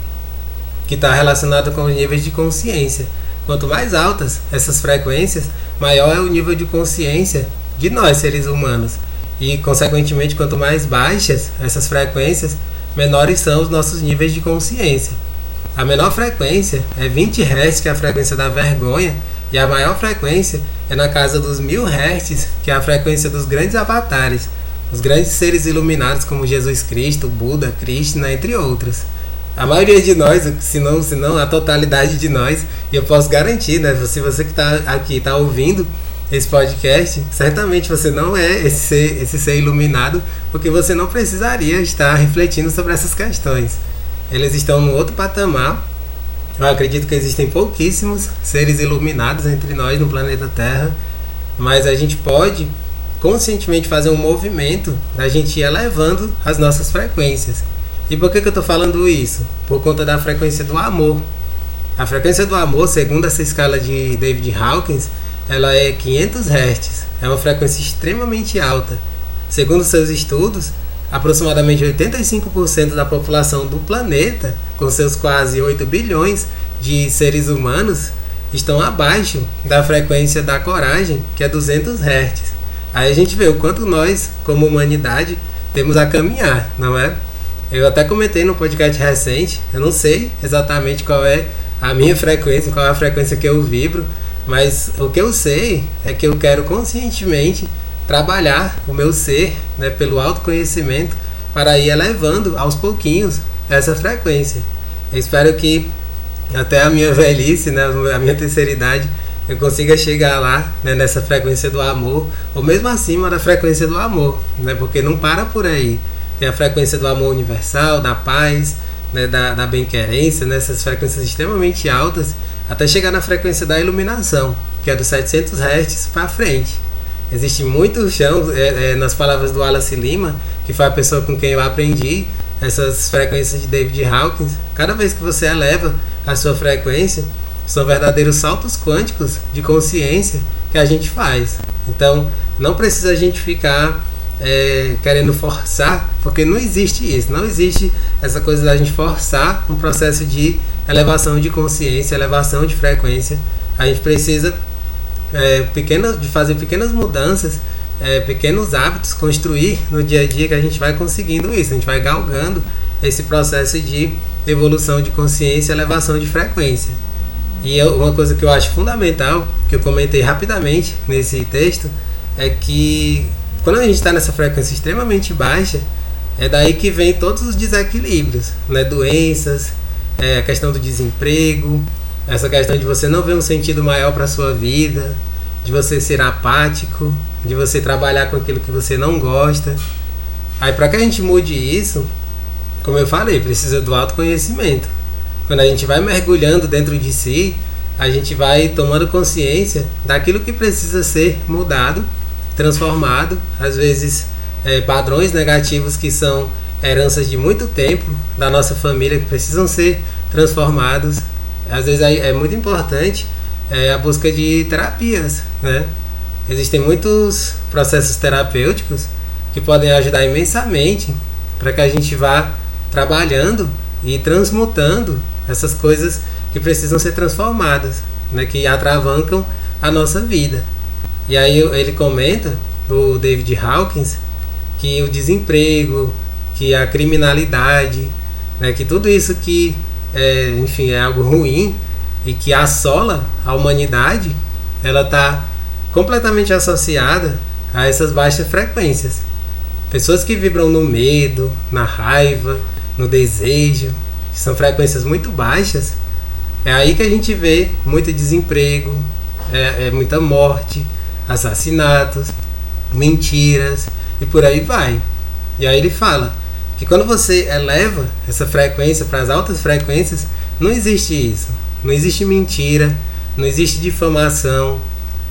que 0.87 0.95
está 0.95 1.13
relacionado 1.13 1.73
com 1.73 1.85
os 1.85 1.95
níveis 1.95 2.25
de 2.25 2.31
consciência. 2.31 3.07
Quanto 3.47 3.67
mais 3.67 3.93
altas 3.95 4.41
essas 4.53 4.81
frequências, 4.81 5.45
maior 5.81 6.15
é 6.15 6.21
o 6.21 6.29
nível 6.29 6.55
de 6.55 6.65
consciência 6.65 7.49
de 7.79 7.91
nós, 7.91 8.19
seres 8.19 8.47
humanos. 8.47 8.93
E, 9.41 9.59
consequentemente, 9.59 10.37
quanto 10.37 10.57
mais 10.57 10.87
baixas 10.87 11.51
essas 11.61 11.89
frequências, 11.89 12.57
menores 12.95 13.41
são 13.41 13.63
os 13.63 13.69
nossos 13.69 14.01
níveis 14.01 14.33
de 14.33 14.41
consciência. 14.41 15.13
A 15.77 15.85
menor 15.85 16.13
frequência 16.13 16.83
é 16.99 17.09
20 17.09 17.43
Hz, 17.43 17.81
que 17.81 17.89
é 17.89 17.93
a 17.93 17.97
frequência 17.97 18.37
da 18.37 18.49
vergonha, 18.49 19.17
e 19.51 19.59
a 19.59 19.67
maior 19.67 19.99
frequência 19.99 20.61
é 20.89 20.95
na 20.95 21.09
casa 21.09 21.41
dos 21.41 21.59
1000 21.59 21.87
Hz, 21.87 22.49
que 22.63 22.71
é 22.71 22.75
a 22.75 22.81
frequência 22.81 23.29
dos 23.29 23.47
grandes 23.47 23.75
avatares, 23.75 24.49
os 24.93 25.01
grandes 25.01 25.33
seres 25.33 25.67
iluminados 25.67 26.25
como 26.25 26.47
Jesus 26.47 26.83
Cristo, 26.83 27.27
Buda, 27.27 27.75
Krishna, 27.81 28.31
entre 28.31 28.55
outros 28.55 29.05
a 29.57 29.67
maioria 29.67 30.01
de 30.01 30.15
nós, 30.15 30.51
se 30.61 30.81
não, 30.81 31.03
se 31.03 31.15
não 31.15 31.37
a 31.37 31.47
totalidade 31.47 32.17
de 32.19 32.29
nós, 32.29 32.65
e 32.91 32.97
eu 32.97 33.03
posso 33.03 33.29
garantir, 33.29 33.79
né? 33.79 33.95
Se 34.07 34.21
você 34.21 34.45
que 34.45 34.51
está 34.51 34.77
aqui 34.87 35.19
está 35.19 35.37
ouvindo 35.37 35.87
esse 36.31 36.49
podcast, 36.49 37.23
certamente 37.31 37.91
você 37.91 38.11
não 38.11 38.35
é 38.35 38.51
esse 38.67 38.81
ser, 38.81 39.23
esse 39.23 39.39
ser 39.39 39.59
iluminado, 39.59 40.23
porque 40.51 40.71
você 40.71 40.95
não 40.95 41.07
precisaria 41.07 41.81
estar 41.83 42.15
refletindo 42.15 42.71
sobre 42.71 42.95
essas 42.95 43.15
questões. 43.15 43.73
Eles 44.31 44.55
estão 44.55 44.81
no 44.81 44.93
outro 44.93 45.15
patamar. 45.15 45.87
Eu 46.59 46.67
acredito 46.67 47.07
que 47.07 47.15
existem 47.15 47.51
pouquíssimos 47.51 48.31
seres 48.43 48.81
iluminados 48.81 49.45
entre 49.45 49.75
nós 49.75 50.01
no 50.01 50.09
planeta 50.09 50.51
Terra, 50.55 50.91
mas 51.59 51.87
a 51.87 51.95
gente 51.95 52.17
pode 52.17 52.67
conscientemente 53.21 53.87
fazer 53.87 54.09
um 54.09 54.17
movimento 54.17 54.97
da 55.15 55.29
gente 55.29 55.61
ir 55.61 55.65
elevando 55.65 56.35
as 56.43 56.57
nossas 56.57 56.91
frequências. 56.91 57.63
E 58.13 58.17
por 58.19 58.31
que, 58.31 58.43
que 58.43 58.49
eu 58.49 58.51
estou 58.51 58.63
falando 58.63 59.09
isso? 59.09 59.41
Por 59.67 59.81
conta 59.81 60.05
da 60.05 60.19
frequência 60.19 60.63
do 60.63 60.77
amor. 60.77 61.19
A 61.97 62.05
frequência 62.05 62.45
do 62.45 62.55
amor, 62.55 62.87
segundo 62.87 63.27
essa 63.27 63.41
escala 63.41 63.81
de 63.81 64.19
David 64.19 64.55
Hawkins, 64.55 65.09
ela 65.49 65.75
é 65.75 65.93
500 65.93 66.47
Hz. 66.47 67.07
É 67.23 67.27
uma 67.27 67.39
frequência 67.39 67.81
extremamente 67.81 68.61
alta. 68.61 68.99
Segundo 69.49 69.83
seus 69.83 70.11
estudos, 70.11 70.73
aproximadamente 71.11 71.85
85% 71.85 72.95
da 72.95 73.07
população 73.07 73.67
do 73.67 73.79
planeta, 73.79 74.55
com 74.77 74.91
seus 74.91 75.17
quase 75.17 75.63
8 75.63 75.87
bilhões 75.87 76.49
de 76.83 77.09
seres 77.09 77.49
humanos, 77.49 78.11
estão 78.53 78.79
abaixo 78.79 79.43
da 79.65 79.83
frequência 79.83 80.43
da 80.43 80.59
coragem, 80.59 81.25
que 81.35 81.43
é 81.43 81.49
200 81.49 82.03
Hz. 82.03 82.43
Aí 82.93 83.11
a 83.11 83.15
gente 83.15 83.35
vê 83.37 83.49
o 83.49 83.55
quanto 83.55 83.87
nós, 83.87 84.29
como 84.45 84.67
humanidade, 84.67 85.39
temos 85.73 85.97
a 85.97 86.05
caminhar, 86.05 86.71
não 86.79 86.99
é? 86.99 87.17
Eu 87.73 87.89
até 87.89 88.05
comentei 88.05 88.45
no 88.45 88.55
podcast 88.55 89.03
recente, 89.03 89.59
eu 89.73 89.81
não 89.81 89.91
sei 89.91 90.31
exatamente 90.45 91.05
qual 91.05 91.25
é 91.25 91.47
a 91.81 91.95
minha 91.95 92.15
frequência, 92.15 92.71
qual 92.71 92.85
é 92.85 92.91
a 92.91 92.95
frequência 92.95 93.35
que 93.35 93.49
eu 93.49 93.63
vibro, 93.63 94.05
mas 94.47 94.91
o 94.99 95.09
que 95.09 95.19
eu 95.19 95.33
sei 95.33 95.83
é 96.05 96.13
que 96.13 96.27
eu 96.27 96.37
quero 96.37 96.65
conscientemente 96.65 97.67
trabalhar 98.07 98.79
o 98.87 98.93
meu 98.93 99.11
ser 99.11 99.55
né, 99.79 99.89
pelo 99.89 100.21
autoconhecimento 100.21 101.17
para 101.55 101.79
ir 101.79 101.89
elevando 101.89 102.59
aos 102.59 102.75
pouquinhos 102.75 103.41
essa 103.71 103.97
frequência. 103.97 104.61
Eu 105.11 105.19
espero 105.19 105.55
que 105.55 105.91
até 106.53 106.83
a 106.83 106.91
minha 106.91 107.15
velhice, 107.15 107.71
né, 107.71 107.85
a 108.15 108.19
minha 108.19 108.35
terceira 108.35 108.71
idade, 108.71 109.09
eu 109.49 109.57
consiga 109.57 109.97
chegar 109.97 110.39
lá, 110.41 110.71
né, 110.85 110.95
nessa 110.95 111.23
frequência 111.23 111.71
do 111.71 111.81
amor, 111.81 112.29
ou 112.55 112.63
mesmo 112.63 112.87
acima 112.89 113.31
da 113.31 113.39
frequência 113.39 113.89
do 113.89 113.99
amor, 113.99 114.39
né, 114.59 114.75
porque 114.75 115.01
não 115.01 115.17
para 115.17 115.47
por 115.47 115.65
aí. 115.65 115.99
Tem 116.43 116.49
a 116.49 116.53
frequência 116.53 116.99
do 116.99 117.07
amor 117.07 117.31
universal, 117.31 118.01
da 118.01 118.17
paz, 118.17 118.75
né, 119.13 119.29
da, 119.29 119.55
da 119.55 119.65
bem-querência, 119.65 120.45
nessas 120.45 120.79
né, 120.79 120.83
frequências 120.83 121.25
extremamente 121.25 121.89
altas, 121.89 122.35
até 122.69 122.85
chegar 122.85 123.13
na 123.13 123.21
frequência 123.21 123.65
da 123.65 123.79
iluminação, 123.79 124.57
que 124.83 124.91
é 124.91 124.97
dos 124.97 125.07
700 125.07 125.61
Hz 125.61 126.09
para 126.13 126.27
frente. 126.27 126.75
Existe 127.31 127.63
muito 127.63 128.11
chão, 128.11 128.51
é, 128.51 128.91
é, 128.91 128.95
nas 128.97 129.15
palavras 129.15 129.53
do 129.53 129.61
Wallace 129.61 129.95
Lima, 129.95 130.35
que 130.67 130.73
foi 130.73 130.85
a 130.85 130.91
pessoa 130.91 131.23
com 131.23 131.39
quem 131.39 131.51
eu 131.51 131.61
aprendi 131.61 132.27
essas 132.61 133.09
frequências 133.09 133.63
de 133.63 133.69
David 133.69 134.05
Hawkins. 134.05 134.55
Cada 134.75 134.95
vez 134.95 135.13
que 135.13 135.23
você 135.23 135.47
eleva 135.47 135.95
a 136.27 136.35
sua 136.35 136.57
frequência, 136.57 137.25
são 137.69 137.87
verdadeiros 137.87 138.35
saltos 138.35 138.77
quânticos 138.77 139.39
de 139.55 139.63
consciência 139.63 140.41
que 140.73 140.79
a 140.79 140.85
gente 140.85 141.09
faz. 141.09 141.59
Então, 141.87 142.29
não 142.59 142.75
precisa 142.75 143.13
a 143.13 143.15
gente 143.15 143.41
ficar 143.41 144.05
é, 144.43 144.97
querendo 145.03 145.33
forçar, 145.33 146.13
porque 146.21 146.45
não 146.45 146.57
existe 146.57 147.05
isso, 147.17 147.33
não 147.33 147.45
existe 147.45 147.93
essa 148.21 148.41
coisa 148.41 148.65
da 148.65 148.77
gente 148.77 148.91
forçar 148.91 149.65
um 149.71 149.77
processo 149.77 150.27
de 150.27 150.59
elevação 150.89 151.39
de 151.39 151.49
consciência, 151.49 152.17
elevação 152.17 152.67
de 152.67 152.75
frequência. 152.75 153.39
A 153.79 153.87
gente 153.87 154.01
precisa 154.01 154.53
é, 155.33 155.63
pequenas, 155.73 156.21
de 156.21 156.27
fazer 156.27 156.57
pequenas 156.57 156.91
mudanças, 156.91 157.61
é, 158.01 158.19
pequenos 158.21 158.75
hábitos, 158.75 159.15
construir 159.15 159.79
no 159.93 160.03
dia 160.03 160.23
a 160.23 160.27
dia 160.27 160.49
que 160.49 160.55
a 160.55 160.61
gente 160.61 160.79
vai 160.79 160.93
conseguindo 160.95 161.55
isso, 161.55 161.71
a 161.71 161.75
gente 161.75 161.87
vai 161.87 162.01
galgando 162.01 162.61
esse 163.01 163.23
processo 163.23 163.81
de 163.81 164.13
evolução 164.45 165.01
de 165.01 165.11
consciência, 165.11 165.73
elevação 165.73 166.19
de 166.19 166.27
frequência. 166.27 166.91
E 167.63 167.81
uma 167.85 168.13
coisa 168.13 168.35
que 168.35 168.45
eu 168.45 168.51
acho 168.51 168.71
fundamental, 168.71 169.47
que 169.69 169.77
eu 169.77 169.81
comentei 169.81 170.21
rapidamente 170.21 170.97
nesse 171.07 171.45
texto, 171.45 171.89
é 172.37 172.49
que 172.49 173.25
quando 173.63 173.79
a 173.79 173.83
gente 173.85 173.95
está 173.95 174.13
nessa 174.13 174.33
frequência 174.33 174.75
extremamente 174.75 175.33
baixa, 175.33 175.81
é 176.39 176.49
daí 176.49 176.75
que 176.75 176.91
vem 176.91 177.13
todos 177.13 177.43
os 177.43 177.55
desequilíbrios, 177.55 178.53
né? 178.69 178.85
doenças, 178.85 179.73
é, 180.19 180.39
a 180.39 180.43
questão 180.43 180.73
do 180.73 180.81
desemprego, 180.81 181.83
essa 182.27 182.49
questão 182.49 182.77
de 182.77 182.85
você 182.85 183.09
não 183.09 183.23
ver 183.23 183.35
um 183.35 183.41
sentido 183.41 183.83
maior 183.85 184.13
para 184.13 184.27
sua 184.27 184.53
vida, 184.53 185.15
de 185.65 185.71
você 185.71 186.01
ser 186.01 186.21
apático, 186.21 187.15
de 187.45 187.55
você 187.55 187.81
trabalhar 187.81 188.27
com 188.31 188.37
aquilo 188.37 188.61
que 188.61 188.71
você 188.71 188.97
não 188.97 189.19
gosta. 189.19 189.77
Aí 190.61 190.73
para 190.73 190.89
que 190.89 190.97
a 190.97 191.01
gente 191.01 191.23
mude 191.23 191.55
isso, 191.55 192.07
como 192.83 192.99
eu 192.99 193.07
falei, 193.07 193.41
precisa 193.41 193.81
do 193.81 193.95
autoconhecimento. 193.95 194.89
Quando 195.47 195.61
a 195.61 195.67
gente 195.67 195.87
vai 195.87 196.01
mergulhando 196.01 196.67
dentro 196.67 196.99
de 196.99 197.13
si, 197.13 197.55
a 197.99 198.09
gente 198.09 198.35
vai 198.35 198.69
tomando 198.69 199.07
consciência 199.09 199.87
daquilo 200.05 200.41
que 200.41 200.53
precisa 200.53 201.03
ser 201.03 201.39
mudado, 201.47 202.05
transformado, 202.55 203.39
às 203.59 203.77
vezes 203.77 204.27
é, 204.65 204.81
padrões 204.81 205.33
negativos 205.33 205.97
que 205.97 206.11
são 206.11 206.49
heranças 206.83 207.29
de 207.29 207.37
muito 207.37 207.67
tempo 207.67 208.05
da 208.37 208.51
nossa 208.51 208.75
família 208.75 209.19
que 209.19 209.27
precisam 209.27 209.67
ser 209.67 210.03
transformados. 210.31 211.19
Às 211.71 211.87
vezes 211.87 212.01
é, 212.01 212.33
muito 212.33 212.55
importante 212.55 213.27
é, 213.71 213.93
a 213.93 213.99
busca 213.99 214.31
de 214.31 214.67
terapias, 214.69 215.43
né? 215.63 215.87
Existem 216.49 216.81
muitos 216.81 217.55
processos 217.71 218.17
terapêuticos 218.17 219.07
que 219.55 219.61
podem 219.61 219.93
ajudar 219.93 220.25
imensamente 220.25 221.15
para 221.59 221.73
que 221.73 221.81
a 221.81 221.89
gente 221.89 222.17
vá 222.17 222.53
trabalhando 222.91 223.71
e 224.03 224.19
transmutando 224.19 225.21
essas 225.49 225.73
coisas 225.73 226.21
que 226.53 226.59
precisam 226.59 226.99
ser 226.99 227.13
transformadas, 227.13 228.03
né, 228.33 228.45
que 228.45 228.67
atravancam 228.67 229.47
a 229.81 229.91
nossa 229.91 230.21
vida. 230.21 230.65
E 231.29 231.37
aí 231.37 231.59
ele 231.59 231.93
comenta, 231.93 232.57
o 232.89 233.19
David 233.19 233.57
Hawkins, 233.57 234.19
que 234.79 235.03
o 235.03 235.09
desemprego, 235.09 236.13
que 236.55 236.75
a 236.75 236.87
criminalidade, 236.87 238.09
né, 238.61 238.73
que 238.73 238.85
tudo 238.85 239.09
isso 239.09 239.35
que, 239.37 239.77
é, 240.15 240.51
enfim, 240.59 240.91
é 240.91 241.01
algo 241.01 241.23
ruim 241.23 241.75
e 242.27 242.33
que 242.35 242.53
assola 242.53 243.25
a 243.45 243.55
humanidade, 243.55 244.35
ela 244.83 245.03
está 245.03 245.45
completamente 245.93 246.53
associada 246.53 247.39
a 247.73 247.87
essas 247.87 248.13
baixas 248.13 248.49
frequências. 248.49 249.23
Pessoas 249.91 250.25
que 250.25 250.35
vibram 250.35 250.69
no 250.69 250.83
medo, 250.83 251.53
na 251.71 251.85
raiva, 251.85 252.61
no 252.97 253.07
desejo, 253.07 253.93
que 254.33 254.39
são 254.39 254.55
frequências 254.55 255.05
muito 255.05 255.31
baixas, 255.31 255.95
é 256.65 256.73
aí 256.73 256.95
que 256.95 257.03
a 257.03 257.09
gente 257.09 257.35
vê 257.35 257.71
muito 257.85 258.13
desemprego, 258.13 258.95
é, 259.53 259.89
é 259.89 259.91
muita 259.91 260.21
morte, 260.21 260.85
assassinatos, 261.33 262.29
mentiras 262.93 263.87
e 264.21 264.27
por 264.27 264.45
aí 264.45 264.61
vai. 264.61 265.01
E 265.59 265.67
aí 265.67 265.79
ele 265.79 265.91
fala 265.91 266.35
que 266.79 266.87
quando 266.87 267.05
você 267.05 267.49
eleva 267.49 268.07
essa 268.29 268.47
frequência 268.47 269.05
para 269.05 269.21
as 269.21 269.31
altas 269.31 269.61
frequências, 269.61 270.27
não 270.59 270.71
existe 270.71 271.15
isso. 271.15 271.49
Não 271.83 271.93
existe 271.93 272.25
mentira, 272.25 272.97
não 273.37 273.45
existe 273.45 273.81
difamação, 273.81 274.81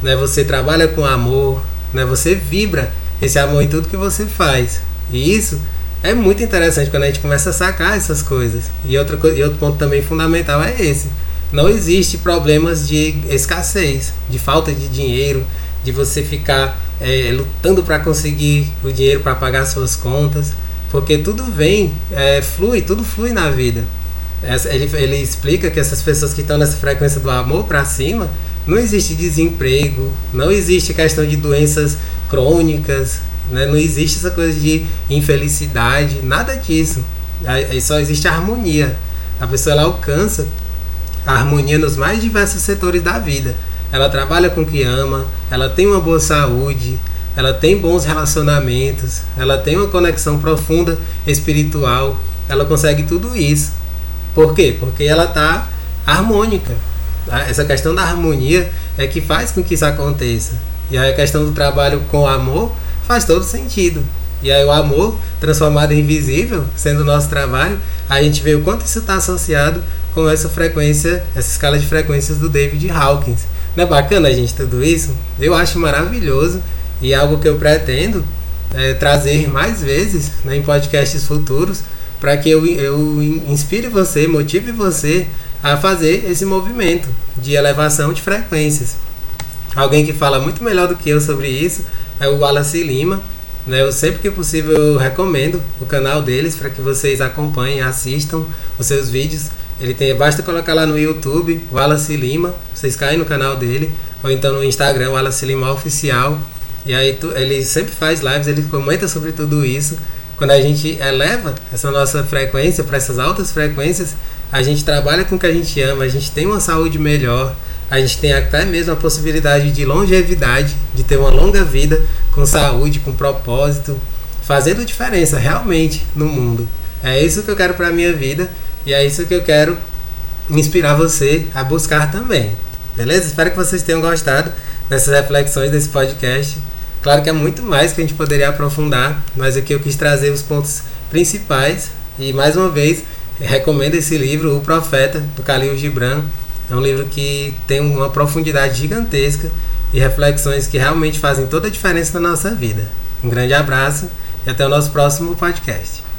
né? 0.02 0.16
Você 0.16 0.44
trabalha 0.44 0.88
com 0.88 1.06
amor, 1.06 1.62
né? 1.94 2.04
Você 2.06 2.36
vibra 2.36 2.92
esse 3.22 3.40
amor 3.40 3.64
em 3.64 3.68
tudo 3.68 3.88
que 3.88 3.98
você 3.98 4.26
faz. 4.26 4.82
E 5.12 5.36
isso 5.36 5.60
é 6.04 6.14
muito 6.14 6.42
interessante 6.42 6.90
quando 6.90 7.04
a 7.04 7.08
gente 7.08 7.20
começa 7.20 7.52
a 7.52 7.54
sacar 7.54 7.96
essas 7.96 8.22
coisas. 8.22 8.66
E, 8.86 8.98
outra 8.98 9.18
coisa, 9.18 9.38
e 9.38 9.44
outro 9.44 9.58
ponto 9.58 9.78
também 9.78 10.02
fundamental 10.02 10.62
é 10.62 10.82
esse. 10.82 11.08
Não 11.52 11.70
existe 11.70 12.18
problemas 12.18 12.88
de 12.88 13.16
escassez, 13.30 14.14
de 14.30 14.40
falta 14.40 14.74
de 14.74 14.88
dinheiro, 14.88 15.46
de 15.84 15.92
você 15.92 16.24
ficar 16.24 16.80
é, 17.00 17.32
lutando 17.34 17.84
para 17.84 18.00
conseguir 18.00 18.72
o 18.84 18.92
dinheiro 18.92 19.22
para 19.22 19.36
pagar 19.36 19.66
suas 19.66 19.96
contas, 19.96 20.54
porque 20.92 21.18
tudo 21.18 21.44
vem, 21.46 21.94
é, 22.12 22.42
flui, 22.42 22.82
tudo 22.82 23.04
flui 23.04 23.32
na 23.32 23.50
vida. 23.50 23.84
Ele, 24.70 24.90
ele 24.94 25.18
explica 25.18 25.70
que 25.70 25.80
essas 25.80 26.02
pessoas 26.02 26.34
que 26.34 26.42
estão 26.42 26.58
nessa 26.58 26.78
frequência 26.78 27.20
do 27.20 27.30
amor 27.30 27.66
para 27.66 27.86
cima, 27.86 28.30
não 28.66 28.78
existe 28.78 29.16
desemprego, 29.16 30.12
não 30.34 30.52
existe 30.52 30.94
questão 30.94 31.26
de 31.26 31.36
doenças 31.36 31.98
crônicas, 32.30 33.20
né? 33.50 33.66
Não 33.66 33.76
existe 33.76 34.18
essa 34.18 34.32
coisa 34.32 34.58
de 34.60 34.86
infelicidade, 35.10 36.22
nada 36.24 36.56
disso. 36.56 37.04
Aí 37.46 37.82
só 37.82 38.00
existe 38.00 38.28
a 38.28 38.34
harmonia. 38.34 38.96
A 39.40 39.48
pessoa 39.48 39.74
ela 39.74 39.84
alcança 39.84 40.48
a 41.26 41.34
harmonia 41.34 41.78
nos 41.78 41.96
mais 41.96 42.22
diversos 42.22 42.62
setores 42.62 43.02
da 43.02 43.20
vida. 43.20 43.56
Ela 43.92 44.10
trabalha 44.10 44.50
com 44.50 44.62
o 44.62 44.66
que 44.66 44.84
ama, 44.84 45.26
ela 45.50 45.70
tem 45.70 45.88
uma 45.88 46.00
boa 46.00 46.20
saúde, 46.20 46.98
ela 47.36 47.54
tem 47.54 47.78
bons 47.78 48.06
relacionamentos, 48.06 49.22
ela 49.38 49.58
tem 49.58 49.78
uma 49.78 49.88
conexão 49.88 50.40
profunda 50.40 50.98
espiritual, 51.26 52.20
ela 52.48 52.66
consegue 52.66 53.04
tudo 53.04 53.36
isso. 53.36 53.74
Por 54.34 54.54
quê? 54.54 54.76
Porque 54.80 55.04
ela 55.04 55.26
está 55.26 55.68
harmônica. 56.06 56.74
Essa 57.48 57.66
questão 57.66 57.94
da 57.94 58.04
harmonia 58.04 58.70
é 58.98 59.06
que 59.08 59.22
faz 59.22 59.52
com 59.52 59.64
que 59.64 59.76
isso 59.76 59.86
aconteça. 59.86 60.54
E 60.90 60.98
aí 60.98 61.12
a 61.12 61.16
questão 61.16 61.46
do 61.46 61.52
trabalho 61.52 62.02
com 62.10 62.28
amor 62.28 62.72
faz 63.08 63.26
todo 63.26 63.44
sentido. 63.44 64.04
E 64.44 64.52
aí 64.52 64.66
o 64.66 64.72
amor, 64.72 65.18
transformado 65.40 65.92
em 65.92 66.00
invisível, 66.00 66.66
sendo 66.76 67.02
o 67.02 67.06
nosso 67.06 67.30
trabalho, 67.30 67.80
a 68.10 68.22
gente 68.22 68.42
vê 68.42 68.56
o 68.56 68.62
quanto 68.62 68.86
isso 68.86 69.00
está 69.00 69.16
associado 69.16 69.84
com 70.14 70.28
essa 70.30 70.50
frequência, 70.50 71.24
essa 71.36 71.52
escala 71.52 71.78
de 71.78 71.86
frequências 71.86 72.38
do 72.38 72.50
David 72.50 72.90
Hawkins. 72.90 73.42
Não 73.76 73.84
é 73.86 73.88
bacana, 73.88 74.34
gente, 74.34 74.54
tudo 74.54 74.84
isso? 74.84 75.16
Eu 75.40 75.54
acho 75.54 75.80
maravilhoso 75.80 76.62
e 77.02 77.14
é 77.14 77.16
algo 77.16 77.40
que 77.40 77.48
eu 77.48 77.56
pretendo 77.56 78.24
é, 78.74 78.94
trazer 78.94 79.50
mais 79.50 79.82
vezes 79.82 80.32
né, 80.44 80.58
em 80.58 80.62
podcasts 80.62 81.26
futuros 81.26 81.82
para 82.20 82.38
que 82.38 82.50
eu, 82.50 82.66
eu 82.66 83.22
inspire 83.48 83.88
você, 83.88 84.28
motive 84.28 84.72
você 84.72 85.26
a 85.64 85.78
fazer 85.78 86.30
esse 86.30 86.46
movimento 86.46 87.10
de 87.38 87.54
elevação 87.54 88.14
de 88.14 88.22
frequências. 88.22 88.96
Alguém 89.76 90.06
que 90.06 90.14
fala 90.14 90.40
muito 90.40 90.64
melhor 90.64 90.88
do 90.88 90.96
que 90.96 91.10
eu 91.10 91.22
sobre 91.22 91.48
isso 91.48 91.84
é 92.20 92.28
o 92.28 92.38
Wallace 92.38 92.84
Lima. 92.84 93.22
Né? 93.66 93.82
Eu 93.82 93.92
sempre 93.92 94.20
que 94.20 94.30
possível 94.30 94.98
recomendo 94.98 95.62
o 95.80 95.86
canal 95.86 96.22
deles 96.22 96.56
para 96.56 96.70
que 96.70 96.82
vocês 96.82 97.22
acompanhem, 97.22 97.82
assistam 97.82 98.44
os 98.78 98.86
seus 98.86 99.10
vídeos. 99.10 99.50
Ele 99.80 99.94
tem, 99.94 100.16
basta 100.16 100.44
colocar 100.44 100.74
lá 100.74 100.86
no 100.86 100.98
YouTube, 100.98 101.66
Wallace 101.72 102.16
Lima, 102.16 102.54
vocês 102.74 102.96
caem 102.96 103.18
no 103.18 103.26
canal 103.26 103.56
dele, 103.56 103.92
ou 104.24 104.30
então 104.30 104.54
no 104.54 104.64
Instagram, 104.64 105.12
Wallace 105.12 105.46
Lima 105.46 105.72
Oficial. 105.72 106.38
E 106.86 106.94
aí 106.94 107.14
tu, 107.14 107.32
ele 107.36 107.64
sempre 107.64 107.92
faz 107.92 108.22
lives, 108.22 108.48
ele 108.48 108.64
comenta 108.64 109.08
sobre 109.08 109.32
tudo 109.32 109.66
isso. 109.66 109.98
Quando 110.38 110.52
a 110.52 110.62
gente 110.62 110.98
eleva 111.00 111.54
essa 111.72 111.92
nossa 111.92 112.24
frequência 112.24 112.84
para 112.84 112.98
essas 112.98 113.20
altas 113.20 113.52
frequências, 113.52 114.16
a 114.52 114.62
gente 114.62 114.84
trabalha 114.84 115.24
com 115.24 115.36
o 115.36 115.40
que 115.40 115.46
a 115.46 115.54
gente 115.54 115.80
ama, 115.82 116.04
a 116.04 116.08
gente 116.08 116.32
tem 116.32 116.46
uma 116.46 116.60
saúde 116.60 117.00
melhor, 117.00 117.56
a 117.90 118.00
gente 118.00 118.18
tem 118.18 118.34
até 118.34 118.66
mesmo 118.66 118.94
a 118.94 118.96
possibilidade 118.96 119.72
de 119.72 119.86
longevidade, 119.86 120.76
de 120.94 121.04
ter 121.04 121.18
uma 121.18 121.30
longa 121.30 121.64
vida 121.64 122.02
com 122.32 122.46
saúde, 122.46 123.00
com 123.00 123.14
propósito, 123.14 124.00
fazendo 124.42 124.86
diferença 124.86 125.38
realmente 125.38 126.06
no 126.16 126.26
mundo. 126.26 126.68
É 127.04 127.24
isso 127.24 127.44
que 127.44 127.50
eu 127.50 127.56
quero 127.56 127.74
para 127.74 127.92
minha 127.92 128.14
vida 128.14 128.50
e 128.86 128.94
é 128.94 129.06
isso 129.06 129.26
que 129.26 129.34
eu 129.34 129.44
quero 129.44 129.78
inspirar 130.50 130.96
você 130.96 131.46
a 131.54 131.64
buscar 131.64 132.12
também. 132.12 132.56
Beleza? 132.96 133.28
Espero 133.28 133.52
que 133.52 133.58
vocês 133.58 133.84
tenham 133.84 134.02
gostado 134.02 134.52
dessas 134.90 135.14
reflexões 135.14 135.72
desse 135.72 135.90
podcast. 135.90 136.58
Claro 137.02 137.24
que 137.24 137.30
é 137.30 137.34
muito 137.34 137.64
mais 137.64 137.94
que 137.94 138.02
a 138.02 138.04
gente 138.04 138.16
poderia 138.16 138.50
aprofundar, 138.50 139.24
mas 139.36 139.58
aqui 139.58 139.74
eu 139.74 139.80
quis 139.80 139.96
trazer 139.96 140.30
os 140.30 140.42
pontos 140.42 140.84
principais 141.10 141.90
e 142.20 142.34
mais 142.34 142.56
uma 142.56 142.70
vez 142.70 143.04
recomendo 143.40 143.96
esse 143.96 144.18
livro, 144.18 144.56
O 144.58 144.62
Profeta, 144.62 145.20
do 145.36 145.42
Khalil 145.42 145.78
Gibran. 145.78 146.24
É 146.70 146.76
um 146.76 146.82
livro 146.82 147.06
que 147.06 147.54
tem 147.68 147.80
uma 147.80 148.10
profundidade 148.10 148.80
gigantesca 148.80 149.52
e 149.94 150.00
reflexões 150.00 150.68
que 150.68 150.78
realmente 150.78 151.20
fazem 151.20 151.48
toda 151.48 151.68
a 151.68 151.72
diferença 151.72 152.20
na 152.20 152.30
nossa 152.30 152.54
vida. 152.54 152.88
Um 153.24 153.30
grande 153.30 153.54
abraço 153.54 154.10
e 154.46 154.50
até 154.50 154.66
o 154.66 154.70
nosso 154.70 154.92
próximo 154.92 155.36
podcast. 155.36 156.11